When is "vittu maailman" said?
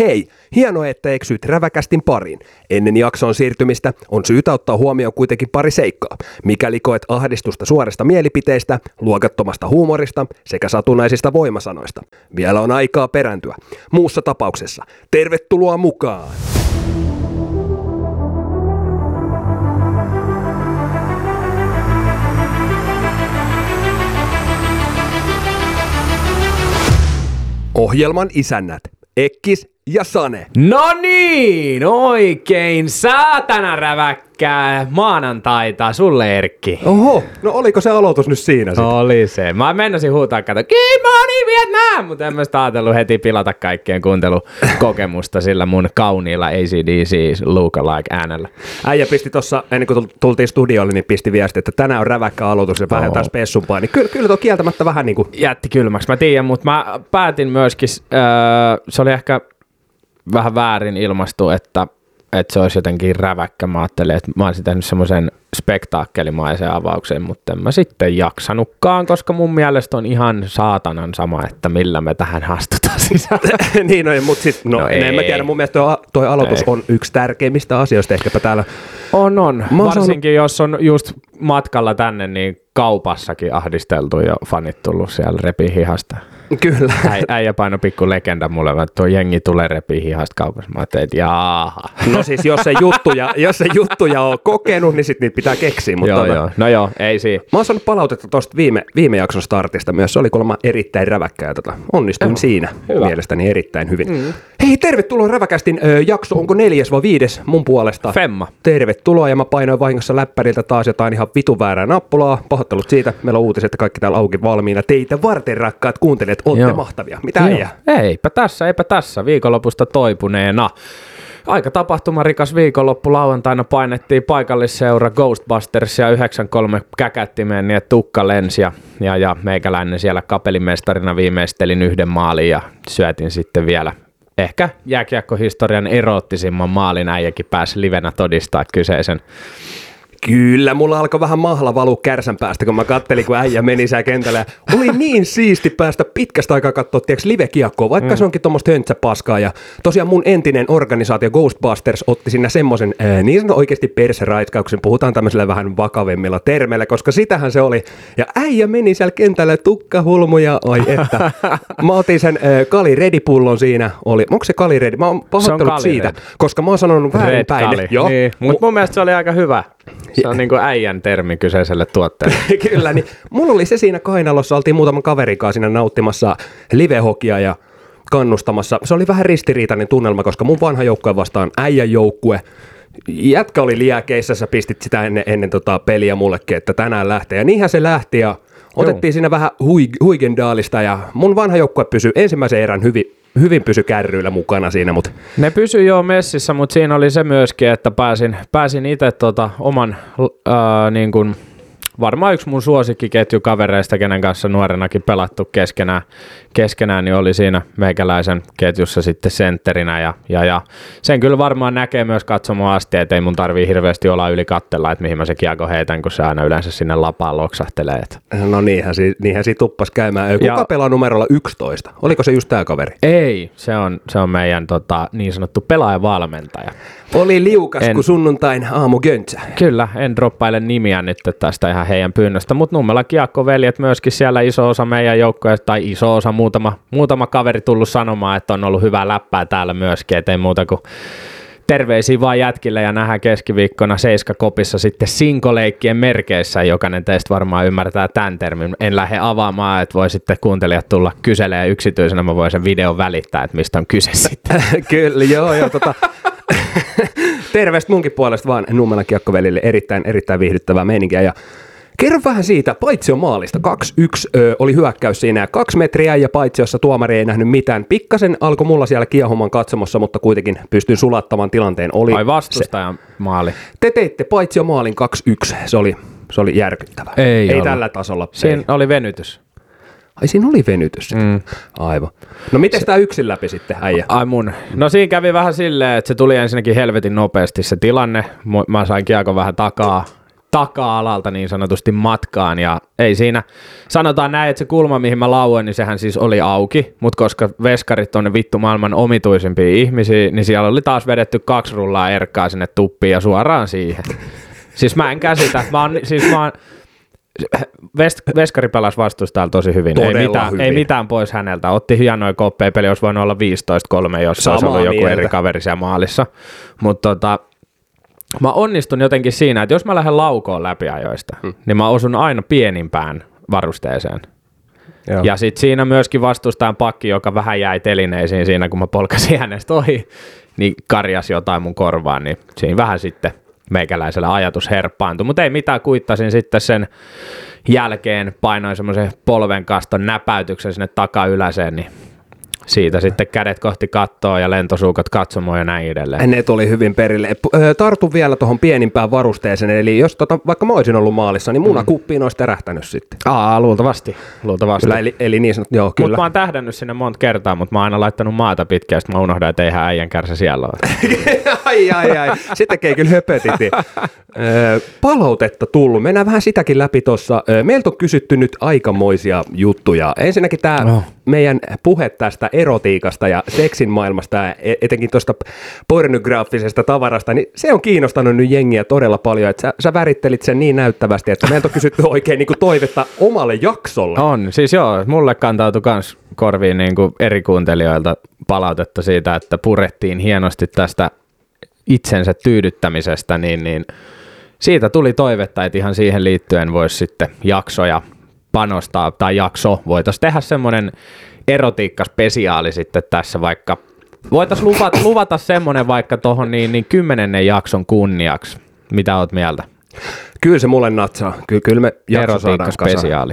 298.32-298.94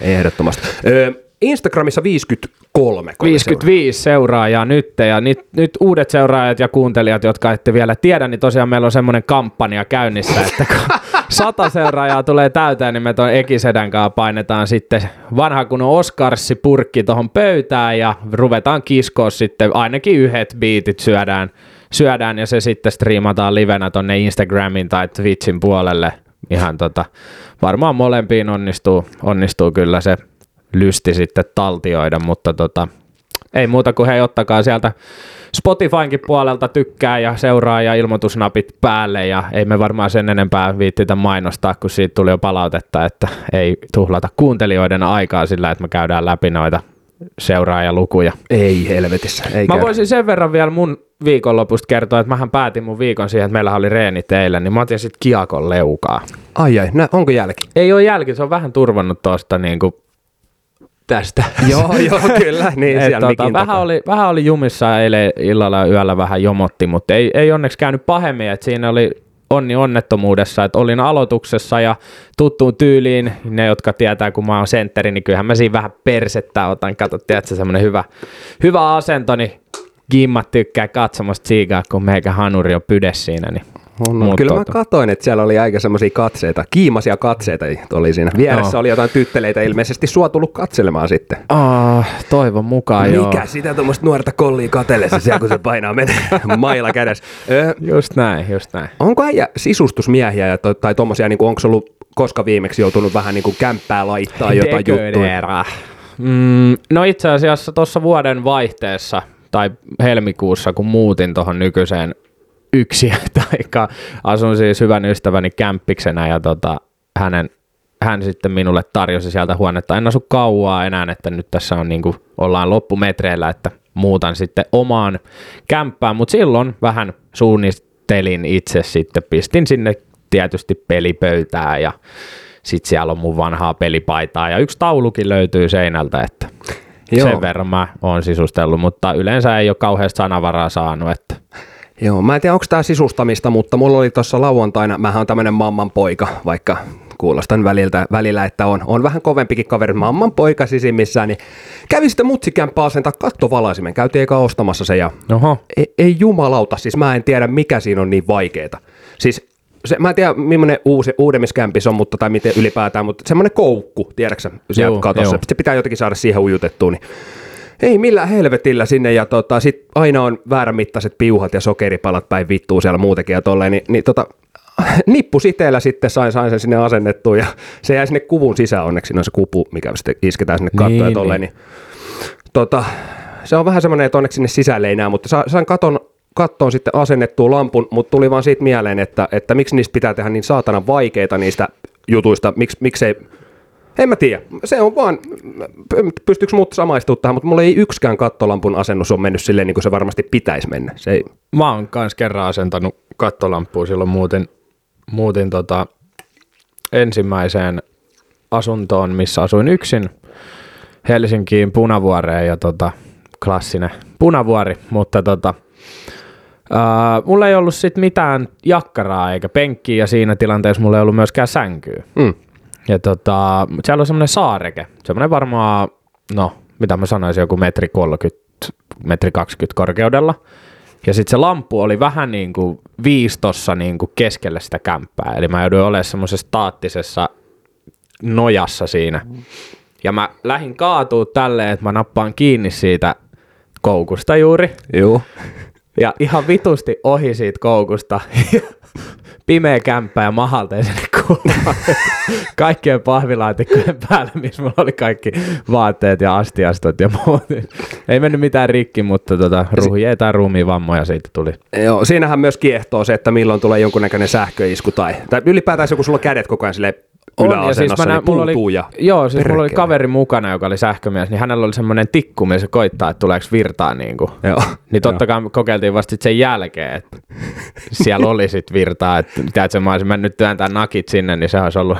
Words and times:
Ehdottomasti. 0.00 0.68
Öö, 0.86 1.12
Instagramissa 1.42 2.02
53. 2.02 3.14
55 3.22 4.02
seuraajaa 4.02 4.64
nyt 4.64 4.94
ja 4.98 5.20
nyt, 5.20 5.38
nyt 5.56 5.70
uudet 5.80 6.10
seuraajat 6.10 6.60
ja 6.60 6.68
kuuntelijat, 6.68 7.24
jotka 7.24 7.52
ette 7.52 7.72
vielä 7.72 7.96
tiedä, 7.96 8.28
niin 8.28 8.40
tosiaan 8.40 8.68
meillä 8.68 8.84
on 8.84 8.92
semmoinen 8.92 9.22
kampanja 9.22 9.84
käynnissä, 9.84 10.40
että 10.40 10.66
sata 11.28 11.68
seuraajaa 11.70 12.22
tulee 12.22 12.50
täyteen, 12.50 12.94
niin 12.94 13.02
me 13.02 13.14
tuon 13.14 13.32
Ekisedän 13.32 13.90
kanssa 13.90 14.10
painetaan 14.10 14.66
sitten 14.66 15.02
vanha 15.36 15.64
kun 15.64 15.82
on 15.82 15.88
Oscarsi 15.88 16.54
purkki 16.54 17.04
tuohon 17.04 17.30
pöytään 17.30 17.98
ja 17.98 18.14
ruvetaan 18.32 18.82
kiskoa 18.82 19.30
sitten, 19.30 19.76
ainakin 19.76 20.16
yhdet 20.16 20.56
biitit 20.58 20.98
syödään, 20.98 21.50
syödään 21.92 22.38
ja 22.38 22.46
se 22.46 22.60
sitten 22.60 22.92
striimataan 22.92 23.54
livenä 23.54 23.90
tonne 23.90 24.18
Instagramin 24.18 24.88
tai 24.88 25.08
Twitchin 25.08 25.60
puolelle. 25.60 26.12
Ihan 26.50 26.76
tota, 26.76 27.04
varmaan 27.62 27.94
molempiin 27.94 28.48
onnistuu, 28.48 29.06
onnistuu 29.22 29.72
kyllä 29.72 30.00
se 30.00 30.16
lysti 30.74 31.14
sitten 31.14 31.44
taltioida, 31.54 32.18
mutta 32.24 32.54
tota, 32.54 32.88
ei 33.54 33.66
muuta 33.66 33.92
kuin 33.92 34.08
hei 34.08 34.20
ottakaa 34.20 34.62
sieltä 34.62 34.92
Spotifynkin 35.54 36.20
puolelta 36.26 36.68
tykkää 36.68 37.18
ja 37.18 37.36
seuraa 37.36 37.82
ja 37.82 37.94
ilmoitusnapit 37.94 38.76
päälle 38.80 39.26
ja 39.26 39.44
ei 39.52 39.64
me 39.64 39.78
varmaan 39.78 40.10
sen 40.10 40.28
enempää 40.28 40.78
viittitä 40.78 41.14
mainostaa, 41.14 41.74
kun 41.74 41.90
siitä 41.90 42.14
tuli 42.14 42.30
jo 42.30 42.38
palautetta, 42.38 43.04
että 43.04 43.28
ei 43.52 43.76
tuhlata 43.94 44.28
kuuntelijoiden 44.36 45.02
aikaa 45.02 45.46
sillä, 45.46 45.70
että 45.70 45.82
me 45.82 45.88
käydään 45.88 46.24
läpi 46.24 46.50
noita 46.50 46.80
seuraajalukuja. 47.38 48.32
Ei 48.50 48.88
helvetissä. 48.88 49.44
Ei 49.54 49.66
mä 49.66 49.74
käy. 49.74 49.82
voisin 49.82 50.06
sen 50.06 50.26
verran 50.26 50.52
vielä 50.52 50.70
mun 50.70 50.98
viikonlopusta 51.24 51.86
kertoa, 51.86 52.20
että 52.20 52.28
mähän 52.28 52.50
päätin 52.50 52.84
mun 52.84 52.98
viikon 52.98 53.28
siihen, 53.28 53.44
että 53.46 53.52
meillä 53.52 53.74
oli 53.74 53.88
reeni 53.88 54.22
teille, 54.22 54.60
niin 54.60 54.72
mä 54.72 54.80
otin 54.80 54.98
sitten 54.98 55.18
Kiakon 55.20 55.68
leukaa. 55.68 56.20
Ai 56.54 56.78
ai, 56.78 56.88
nä, 56.92 57.08
onko 57.12 57.30
jälki? 57.30 57.68
Ei 57.76 57.92
ole 57.92 58.02
jälki, 58.02 58.34
se 58.34 58.42
on 58.42 58.50
vähän 58.50 58.72
turvannut 58.72 59.22
tuosta 59.22 59.58
niin 59.58 59.78
kuin 59.78 59.94
tästä. 61.08 61.44
joo, 61.68 61.94
joo, 62.10 62.20
kyllä. 62.38 62.72
Niin, 62.76 62.98
Et, 62.98 63.12
tota, 63.20 63.52
vähän, 63.52 63.78
oli, 63.78 64.02
vähän 64.06 64.28
oli 64.28 64.44
jumissa 64.44 65.00
eilen 65.00 65.32
illalla 65.36 65.78
ja 65.78 65.86
yöllä 65.86 66.16
vähän 66.16 66.42
jomotti, 66.42 66.86
mutta 66.86 67.14
ei, 67.14 67.30
ei 67.34 67.52
onneksi 67.52 67.78
käynyt 67.78 68.06
pahemmin, 68.06 68.48
että 68.48 68.64
siinä 68.64 68.88
oli 68.88 69.10
onni 69.50 69.76
onnettomuudessa, 69.76 70.64
että 70.64 70.78
olin 70.78 71.00
aloituksessa 71.00 71.80
ja 71.80 71.96
tuttuun 72.38 72.76
tyyliin, 72.76 73.32
ne 73.44 73.66
jotka 73.66 73.92
tietää 73.92 74.30
kun 74.30 74.46
mä 74.46 74.56
oon 74.56 74.66
sentteri, 74.66 75.10
niin 75.10 75.24
kyllähän 75.24 75.46
mä 75.46 75.54
siinä 75.54 75.72
vähän 75.72 75.92
persettä 76.04 76.68
otan, 76.68 76.96
kato, 76.96 77.18
tiedätkö, 77.18 77.54
semmoinen 77.54 77.82
hyvä, 77.82 78.04
hyvä 78.62 78.96
asento, 78.96 79.36
niin 79.36 79.52
Gimmat 80.10 80.50
tykkää 80.50 80.88
katsomasta 80.88 81.48
siikaa, 81.48 81.82
kun 81.90 82.04
meikä 82.04 82.32
hanuri 82.32 82.74
on 82.74 82.82
pydes 82.86 83.24
siinä, 83.24 83.50
niin 83.50 83.64
on, 84.08 84.18
no, 84.18 84.34
Kyllä 84.36 84.54
mä 84.54 84.64
katoin, 84.64 85.10
että 85.10 85.24
siellä 85.24 85.42
oli 85.42 85.58
aika 85.58 85.80
semmoisia 85.80 86.10
katseita, 86.10 86.64
kiimasia 86.70 87.16
katseita 87.16 87.66
oli 87.92 88.12
siinä. 88.12 88.30
Vieressä 88.36 88.72
no. 88.72 88.80
oli 88.80 88.88
jotain 88.88 89.10
tytteleitä 89.10 89.62
ilmeisesti 89.62 90.06
sua 90.06 90.28
tullut 90.28 90.52
katselemaan 90.52 91.08
sitten. 91.08 91.38
Oh, 91.48 92.04
toivon 92.30 92.64
mukaan 92.64 93.06
Mikä 93.06 93.16
joo. 93.16 93.26
Mikä 93.26 93.46
sitä 93.46 93.74
tuommoista 93.74 94.06
nuorta 94.06 94.32
kollia 94.32 94.68
katellessa 94.68 95.20
siellä, 95.20 95.40
kun 95.40 95.48
se 95.48 95.58
painaa 95.58 95.94
menee 95.94 96.16
mailla 96.56 96.92
kädessä. 96.92 97.24
Ö, 97.50 97.74
just 97.80 98.16
näin, 98.16 98.50
just 98.50 98.72
näin. 98.72 98.88
Onko 99.00 99.22
äijä 99.22 99.48
sisustusmiehiä 99.56 100.46
ja 100.46 100.58
to, 100.58 100.74
tai 100.74 100.94
tuommoisia, 100.94 101.28
niin 101.28 101.38
onko 101.42 101.60
ollut 101.64 101.98
koska 102.14 102.44
viimeksi 102.44 102.82
joutunut 102.82 103.14
vähän 103.14 103.34
niin 103.34 103.42
kuin 103.42 103.56
kämppää 103.58 104.06
laittaa 104.06 104.54
jotain 104.54 104.84
juttuja? 104.88 105.64
Mm, 106.18 106.76
no 106.90 107.04
itse 107.04 107.28
asiassa 107.28 107.72
tuossa 107.72 108.02
vuoden 108.02 108.44
vaihteessa 108.44 109.22
tai 109.50 109.70
helmikuussa, 110.02 110.72
kun 110.72 110.86
muutin 110.86 111.34
tuohon 111.34 111.58
nykyiseen 111.58 112.14
yksi, 112.72 113.12
tai 113.34 113.88
asun 114.24 114.56
siis 114.56 114.80
hyvän 114.80 115.04
ystäväni 115.04 115.50
kämppiksenä 115.50 116.28
ja 116.28 116.40
tota, 116.40 116.76
hänen, 117.18 117.50
hän 118.02 118.22
sitten 118.22 118.52
minulle 118.52 118.82
tarjosi 118.92 119.30
sieltä 119.30 119.56
huonetta. 119.56 119.96
En 119.96 120.06
asu 120.06 120.20
kauaa 120.20 120.86
enää, 120.86 121.06
että 121.08 121.30
nyt 121.30 121.50
tässä 121.50 121.74
on 121.74 121.88
niin 121.88 122.02
kuin, 122.02 122.14
ollaan 122.38 122.70
loppumetreillä, 122.70 123.48
että 123.48 123.70
muutan 123.94 124.36
sitten 124.36 124.64
omaan 124.72 125.18
kämppään, 125.68 126.16
mutta 126.16 126.32
silloin 126.32 126.76
vähän 126.82 127.12
suunnistelin 127.34 128.44
itse 128.44 128.82
sitten, 128.82 129.22
pistin 129.30 129.66
sinne 129.66 129.94
tietysti 130.30 130.74
pelipöytää 130.88 131.78
ja 131.78 131.92
sitten 132.62 132.88
siellä 132.88 133.12
on 133.12 133.18
mun 133.18 133.36
vanhaa 133.36 133.74
pelipaitaa 133.74 134.50
ja 134.50 134.58
yksi 134.58 134.78
taulukin 134.78 135.28
löytyy 135.28 135.68
seinältä, 135.68 136.20
että 136.20 136.48
Joo. 137.12 137.28
sen 137.28 137.40
verran 137.40 137.68
mä 137.68 137.88
oon 138.02 138.22
sisustellut, 138.22 138.80
mutta 138.80 139.12
yleensä 139.12 139.58
ei 139.58 139.70
ole 139.70 139.76
kauheasti 139.80 140.16
sanavaraa 140.16 140.68
saanut, 140.68 141.10
että 141.10 141.36
Joo, 142.00 142.22
mä 142.22 142.34
en 142.34 142.40
tiedä 142.40 142.54
onko 142.54 142.64
tämä 142.68 142.82
sisustamista, 142.82 143.50
mutta 143.50 143.76
mulla 143.76 143.98
oli 143.98 144.10
tuossa 144.10 144.40
lauantaina, 144.40 144.98
mä 144.98 145.12
oon 145.16 145.26
tämmönen 145.26 145.54
mamman 145.54 145.90
poika, 145.90 146.28
vaikka 146.44 146.76
kuulostan 147.18 147.64
väliltä, 147.64 148.06
välillä, 148.12 148.44
että 148.44 148.66
on, 148.66 148.82
on 148.86 149.02
vähän 149.02 149.22
kovempikin 149.22 149.66
kaveri, 149.66 149.92
mamman 149.92 150.32
poika 150.32 150.66
sisimmissään, 150.66 151.28
niin 151.28 151.38
kävi 151.88 152.08
sitten 152.08 152.26
mutsikämppää 152.26 152.84
asentaa 152.84 153.12
kattovalaisimen, 153.12 153.94
käytiin 153.94 154.20
eikä 154.20 154.36
ostamassa 154.36 154.84
se 154.84 154.96
ja 154.96 155.10
Oho. 155.32 155.58
Ei, 155.76 155.94
ei 155.98 156.16
jumalauta, 156.18 156.76
siis 156.76 156.96
mä 156.96 157.14
en 157.14 157.24
tiedä 157.24 157.46
mikä 157.46 157.80
siinä 157.80 158.02
on 158.02 158.10
niin 158.10 158.26
vaikeeta. 158.28 158.78
Siis 159.18 159.48
se, 159.84 159.96
mä 159.98 160.08
en 160.08 160.14
tiedä, 160.14 160.34
millainen 160.34 160.78
uusi, 160.84 161.12
uudemmiskämpis 161.18 161.86
on, 161.86 161.94
mutta, 161.94 162.18
tai 162.18 162.30
miten 162.30 162.52
ylipäätään, 162.56 163.04
mutta 163.04 163.24
semmoinen 163.26 163.52
koukku, 163.52 164.12
tiedätkö 164.16 164.50
siellä 164.72 165.00
katossa. 165.00 165.38
Se 165.48 165.54
pitää 165.54 165.74
jotenkin 165.74 165.96
saada 165.96 166.14
siihen 166.14 166.42
ujutettua, 166.42 166.90
niin 166.90 167.00
ei 167.82 167.98
millään 167.98 168.28
helvetillä 168.28 168.86
sinne 168.86 169.12
ja 169.12 169.26
tota, 169.26 169.60
sit 169.60 169.86
aina 169.94 170.22
on 170.22 170.38
väärän 170.50 170.74
mittaiset 170.74 171.14
piuhat 171.18 171.54
ja 171.54 171.60
sokeripalat 171.60 172.28
päin 172.28 172.48
vittuu 172.48 172.80
siellä 172.80 172.98
muutenkin 172.98 173.34
ja 173.34 173.42
tolleen, 173.42 173.72
niin, 173.72 173.84
niin 173.88 174.04
tota, 174.04 174.26
nippusiteellä 175.06 175.80
sitten 175.80 176.10
sain, 176.10 176.32
sain 176.32 176.50
sen 176.50 176.60
sinne 176.60 176.76
asennettua 176.76 177.36
ja 177.36 177.46
se 177.82 177.94
jäi 177.94 178.06
sinne 178.06 178.20
kuvun 178.20 178.56
sisään 178.56 178.84
onneksi, 178.84 179.14
no 179.14 179.22
se 179.22 179.30
kupu, 179.30 179.66
mikä 179.72 179.92
sitten 179.96 180.14
isketään 180.22 180.58
sinne 180.58 180.70
kattoon 180.70 180.92
Niin, 180.92 181.04
ja 181.04 181.10
tolleen, 181.10 181.40
niin. 181.40 181.52
tota, 182.52 182.84
se 183.44 183.56
on 183.56 183.64
vähän 183.64 183.82
semmoinen, 183.82 184.04
että 184.04 184.18
onneksi 184.18 184.34
sinne 184.36 184.48
sisälle 184.48 184.88
ei 184.88 184.96
näe, 184.96 185.08
mutta 185.08 185.28
sa- 185.28 185.44
sain 185.46 185.66
katon, 185.66 186.00
kattoon 186.34 186.72
sitten 186.72 186.94
asennettua 186.94 187.50
lampun, 187.50 187.88
mutta 187.90 188.10
tuli 188.10 188.30
vaan 188.30 188.42
siitä 188.42 188.62
mieleen, 188.62 188.98
että, 188.98 189.28
että 189.32 189.54
miksi 189.54 189.76
niistä 189.76 189.92
pitää 189.92 190.14
tehdä 190.14 190.30
niin 190.30 190.42
saatana 190.42 190.86
vaikeita 190.86 191.38
niistä 191.38 191.68
jutuista, 192.08 192.52
miksi, 192.56 192.76
miksei, 192.80 193.14
en 193.98 194.08
mä 194.08 194.16
tiedä, 194.16 194.42
se 194.64 194.80
on 194.80 194.94
vaan, 194.94 195.18
pystyykö 196.26 196.56
muut 196.56 196.72
samaistumaan 196.72 197.22
tähän, 197.22 197.34
mutta 197.34 197.46
mulla 197.48 197.62
ei 197.62 197.76
yksikään 197.76 198.16
kattolampun 198.16 198.76
asennus 198.76 199.12
on 199.12 199.20
mennyt 199.20 199.42
silleen 199.42 199.66
niin 199.66 199.74
kuin 199.74 199.82
se 199.82 199.90
varmasti 199.90 200.22
pitäisi 200.22 200.68
mennä. 200.68 200.92
Se 200.96 201.10
ei, 201.10 201.24
Mä 201.56 201.72
oon 201.74 201.88
kans 201.88 202.14
kerran 202.14 202.46
asentanut 202.46 202.96
kattolampua 203.16 203.86
silloin 203.86 204.10
muutin, 204.10 204.48
muutin 205.10 205.50
tota 205.50 205.86
ensimmäiseen 206.92 207.82
asuntoon, 208.50 209.10
missä 209.10 209.42
asuin 209.42 209.68
yksin 209.68 210.10
Helsinkiin 211.08 211.72
Punavuoreen 211.72 212.46
ja 212.46 212.56
tota, 212.56 212.90
klassinen 213.44 213.90
Punavuori, 214.18 214.74
mutta 214.90 215.22
tota, 215.22 215.54
ää, 216.70 217.22
mulla 217.26 217.48
ei 217.48 217.54
ollut 217.54 217.74
sit 217.74 217.96
mitään 217.96 218.48
jakkaraa 218.66 219.32
eikä 219.32 219.48
penkkiä 219.48 219.96
ja 219.96 220.06
siinä 220.06 220.36
tilanteessa 220.36 220.82
mulla 220.82 220.96
ei 220.96 221.02
ollut 221.02 221.16
myöskään 221.16 221.48
sänkyä. 221.48 222.02
mm, 222.14 222.34
Ja 222.88 222.98
tota, 222.98 223.66
siellä 223.84 224.02
on 224.02 224.06
semmoinen 224.06 224.28
saareke, 224.28 224.86
semmoinen 225.04 225.30
varmaan, 225.30 225.88
no 226.34 226.52
mitä 226.78 226.96
mä 226.96 227.06
sanoisin, 227.06 227.40
joku 227.40 227.56
metri 227.56 227.88
30, 227.88 228.40
metri 229.04 229.30
20 229.30 229.74
korkeudella. 229.74 230.34
Ja 231.06 231.14
sitten 231.14 231.30
se 231.30 231.36
lamppu 231.36 231.80
oli 231.80 232.00
vähän 232.00 232.30
niin 232.30 232.52
kuin 232.52 232.80
viistossa 233.04 233.74
niin 233.74 233.98
kuin 233.98 234.12
keskellä 234.14 234.60
sitä 234.60 234.78
kämppää. 234.78 235.34
Eli 235.36 235.48
mä 235.48 235.62
jouduin 235.62 235.82
olemaan 235.82 236.04
semmoisessa 236.04 236.46
staattisessa 236.46 237.28
nojassa 238.22 238.86
siinä. 238.86 239.26
Ja 240.04 240.12
mä 240.12 240.28
lähdin 240.44 240.76
kaatuu 240.76 241.26
tälleen, 241.26 241.70
että 241.70 241.84
mä 241.84 241.92
nappaan 241.92 242.34
kiinni 242.34 242.70
siitä 242.70 243.14
koukusta 243.82 244.36
juuri. 244.36 244.70
Joo. 244.92 245.22
Ja 246.00 246.14
ihan 246.20 246.46
vitusti 246.46 246.96
ohi 247.04 247.34
siitä 247.34 247.58
koukusta. 247.60 248.20
Pimeä 249.46 249.80
kämppä 249.80 250.22
ja 250.22 250.32
mahalteisen 250.32 250.94
kulma. 251.26 251.74
Kaikkien 252.56 253.00
pahvilaatikkojen 253.00 253.96
päällä, 254.08 254.32
missä 254.34 254.62
mulla 254.62 254.74
oli 254.76 254.92
kaikki 254.92 255.32
vaatteet 255.70 256.20
ja 256.20 256.36
astiastot 256.36 257.00
ja 257.00 257.08
muut. 257.08 257.42
Ei 258.08 258.20
mennyt 258.20 258.40
mitään 258.40 258.68
rikki, 258.68 259.02
mutta 259.02 259.36
tota, 259.36 259.66
ruhjia 259.72 260.16
tai 260.16 260.32
ruumiinvammoja 260.32 261.04
siitä 261.04 261.30
tuli. 261.32 261.52
Joo, 261.84 262.04
siinähän 262.04 262.38
myös 262.38 262.56
kiehtoo 262.56 263.04
se, 263.04 263.14
että 263.14 263.30
milloin 263.30 263.60
tulee 263.60 263.80
jonkunnäköinen 263.80 264.28
sähköisku 264.28 264.92
tai, 264.92 265.14
tai 265.30 265.42
ylipäätään 265.46 265.88
se, 265.88 265.96
kun 265.96 266.04
sulla 266.04 266.18
kädet 266.18 266.46
koko 266.46 266.66
ajan 266.66 266.74
sille 266.74 266.94
yläasennossa, 267.46 268.04
näin- 268.04 268.16
niin 268.16 268.24
puutuu 268.24 268.64
oli, 268.64 268.74
ja 268.74 268.84
Joo, 268.98 269.28
siis 269.28 269.44
mulla 269.48 269.62
oli 269.62 269.68
perkele. 269.68 269.76
kaveri 269.76 270.06
mukana, 270.06 270.50
joka 270.52 270.66
oli 270.66 270.78
sähkömies, 270.78 271.30
niin 271.30 271.40
hänellä 271.40 271.66
oli 271.66 271.74
semmoinen 271.74 272.08
tikku, 272.12 272.46
missä 272.46 272.60
se 272.60 272.68
koittaa, 272.70 273.10
että 273.10 273.18
tuleeko 273.18 273.46
virtaa 273.52 273.94
niin 273.94 274.16
kuin. 274.16 274.30
Joo. 274.42 274.62
Niin 274.90 275.02
totta 275.02 275.26
kai 275.26 275.40
me 275.40 275.50
kokeiltiin 275.50 275.94
vasta 275.94 276.16
sen 276.20 276.38
jälkeen, 276.38 276.94
että 276.94 277.18
siellä 277.92 278.26
oli 278.26 278.48
sit 278.48 278.72
virtaa, 278.72 279.18
että 279.18 279.40
tiedätkö, 279.52 279.80
mä 279.80 279.92
olisin 279.92 280.08
mennyt 280.08 280.36
työntää 280.36 280.68
nakit 280.68 281.08
sinne, 281.08 281.36
niin 281.36 281.48
se 281.48 281.60
olisi 281.60 281.78
ollut 281.78 281.98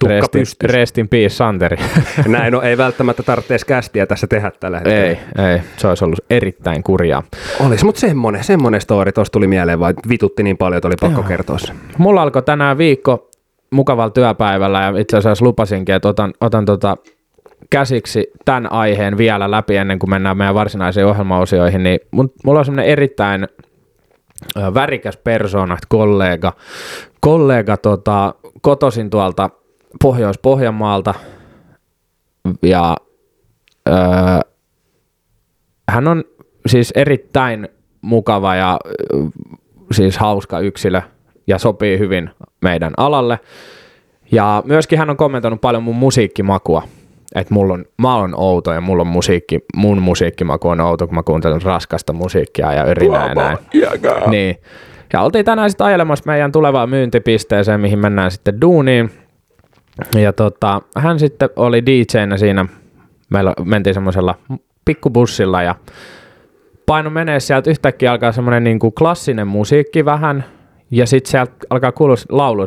Tukka 0.00 0.14
restin, 0.14 0.70
restin 0.70 1.08
peace 1.08 1.28
Santeri. 1.34 1.76
Näin, 2.26 2.52
no 2.52 2.62
ei 2.62 2.78
välttämättä 2.78 3.22
tarvitse 3.22 3.54
edes 3.54 3.64
kästiä 3.64 4.06
tässä 4.06 4.26
tehdä 4.26 4.52
tällä 4.60 4.78
hetkellä. 4.78 5.04
ei, 5.04 5.18
ei, 5.52 5.60
se 5.76 5.88
olisi 5.88 6.04
ollut 6.04 6.18
erittäin 6.30 6.82
kurjaa. 6.82 7.22
Olisi, 7.60 7.84
mutta 7.84 8.00
semmonen, 8.00 8.44
semmonen 8.44 8.80
story 8.80 9.12
tuossa 9.12 9.32
tuli 9.32 9.46
mieleen, 9.46 9.80
vai 9.80 9.94
vitutti 10.08 10.42
niin 10.42 10.56
paljon, 10.56 10.76
että 10.76 10.88
oli 10.88 10.96
pakko 11.00 11.20
Joo. 11.20 11.28
kertoa 11.28 11.58
se. 11.58 11.72
Mulla 11.98 12.22
alkoi 12.22 12.42
tänään 12.42 12.78
viikko 12.78 13.30
mukavalla 13.74 14.10
työpäivällä 14.10 14.82
ja 14.82 14.98
itse 14.98 15.16
asiassa 15.16 15.44
lupasinkin, 15.44 15.94
että 15.94 16.08
otan, 16.08 16.32
otan 16.40 16.64
tota 16.64 16.96
käsiksi 17.70 18.30
tämän 18.44 18.72
aiheen 18.72 19.18
vielä 19.18 19.50
läpi 19.50 19.76
ennen 19.76 19.98
kuin 19.98 20.10
mennään 20.10 20.36
meidän 20.36 20.54
varsinaisiin 20.54 21.06
ohjelmaosioihin, 21.06 21.82
niin 21.82 22.00
mun, 22.10 22.32
mulla 22.44 22.58
on 22.58 22.64
semmoinen 22.64 22.92
erittäin 22.92 23.48
värikäs 24.74 25.16
persoona, 25.16 25.76
kollega, 25.88 26.52
kollega 27.20 27.76
tota, 27.76 28.34
kotosin 28.60 29.10
tuolta 29.10 29.50
Pohjois-Pohjanmaalta 30.02 31.14
ja 32.62 32.96
öö, 33.88 33.94
hän 35.88 36.08
on 36.08 36.24
siis 36.66 36.90
erittäin 36.90 37.68
mukava 38.00 38.54
ja 38.54 38.78
siis 39.92 40.18
hauska 40.18 40.60
yksilö 40.60 41.00
ja 41.46 41.58
sopii 41.58 41.98
hyvin 41.98 42.30
meidän 42.60 42.92
alalle. 42.96 43.38
Ja 44.32 44.62
myöskin 44.66 44.98
hän 44.98 45.10
on 45.10 45.16
kommentoinut 45.16 45.60
paljon 45.60 45.82
mun 45.82 45.96
musiikkimakua. 45.96 46.82
Että 47.34 47.54
mulla 47.54 47.74
on, 47.74 47.84
mä 47.98 48.16
oon 48.16 48.34
outo 48.36 48.72
ja 48.72 48.80
mulla 48.80 49.00
on 49.00 49.06
musiikki, 49.06 49.60
mun 49.76 50.02
musiikkimaku 50.02 50.68
on 50.68 50.80
outo, 50.80 51.06
kun 51.06 51.14
mä 51.14 51.22
kuuntelen 51.22 51.62
raskasta 51.62 52.12
musiikkia 52.12 52.72
ja 52.72 52.84
yrinää 52.84 53.28
ja 53.28 53.34
näin. 53.34 53.58
Niin. 54.30 54.56
Ja 55.12 55.20
oltiin 55.20 55.44
tänään 55.44 55.70
sitten 55.70 55.86
ajelemassa 55.86 56.22
meidän 56.26 56.52
tulevaan 56.52 56.90
myyntipisteeseen, 56.90 57.80
mihin 57.80 57.98
mennään 57.98 58.30
sitten 58.30 58.60
duuniin. 58.60 59.10
Ja 60.16 60.32
tota, 60.32 60.82
hän 60.96 61.18
sitten 61.18 61.50
oli 61.56 61.86
DJnä 61.86 62.36
siinä, 62.36 62.66
meillä 63.30 63.52
mentiin 63.64 63.94
semmoisella 63.94 64.34
pikkubussilla 64.84 65.62
ja 65.62 65.74
paino 66.86 67.10
menee 67.10 67.40
sieltä 67.40 67.70
yhtäkkiä 67.70 68.12
alkaa 68.12 68.32
semmoinen 68.32 68.64
niinku 68.64 68.90
klassinen 68.90 69.46
musiikki 69.46 70.04
vähän, 70.04 70.44
ja 70.90 71.06
sitten 71.06 71.30
sieltä 71.30 71.52
alkaa 71.70 71.92
kuulua 71.92 72.16
laulu. 72.28 72.66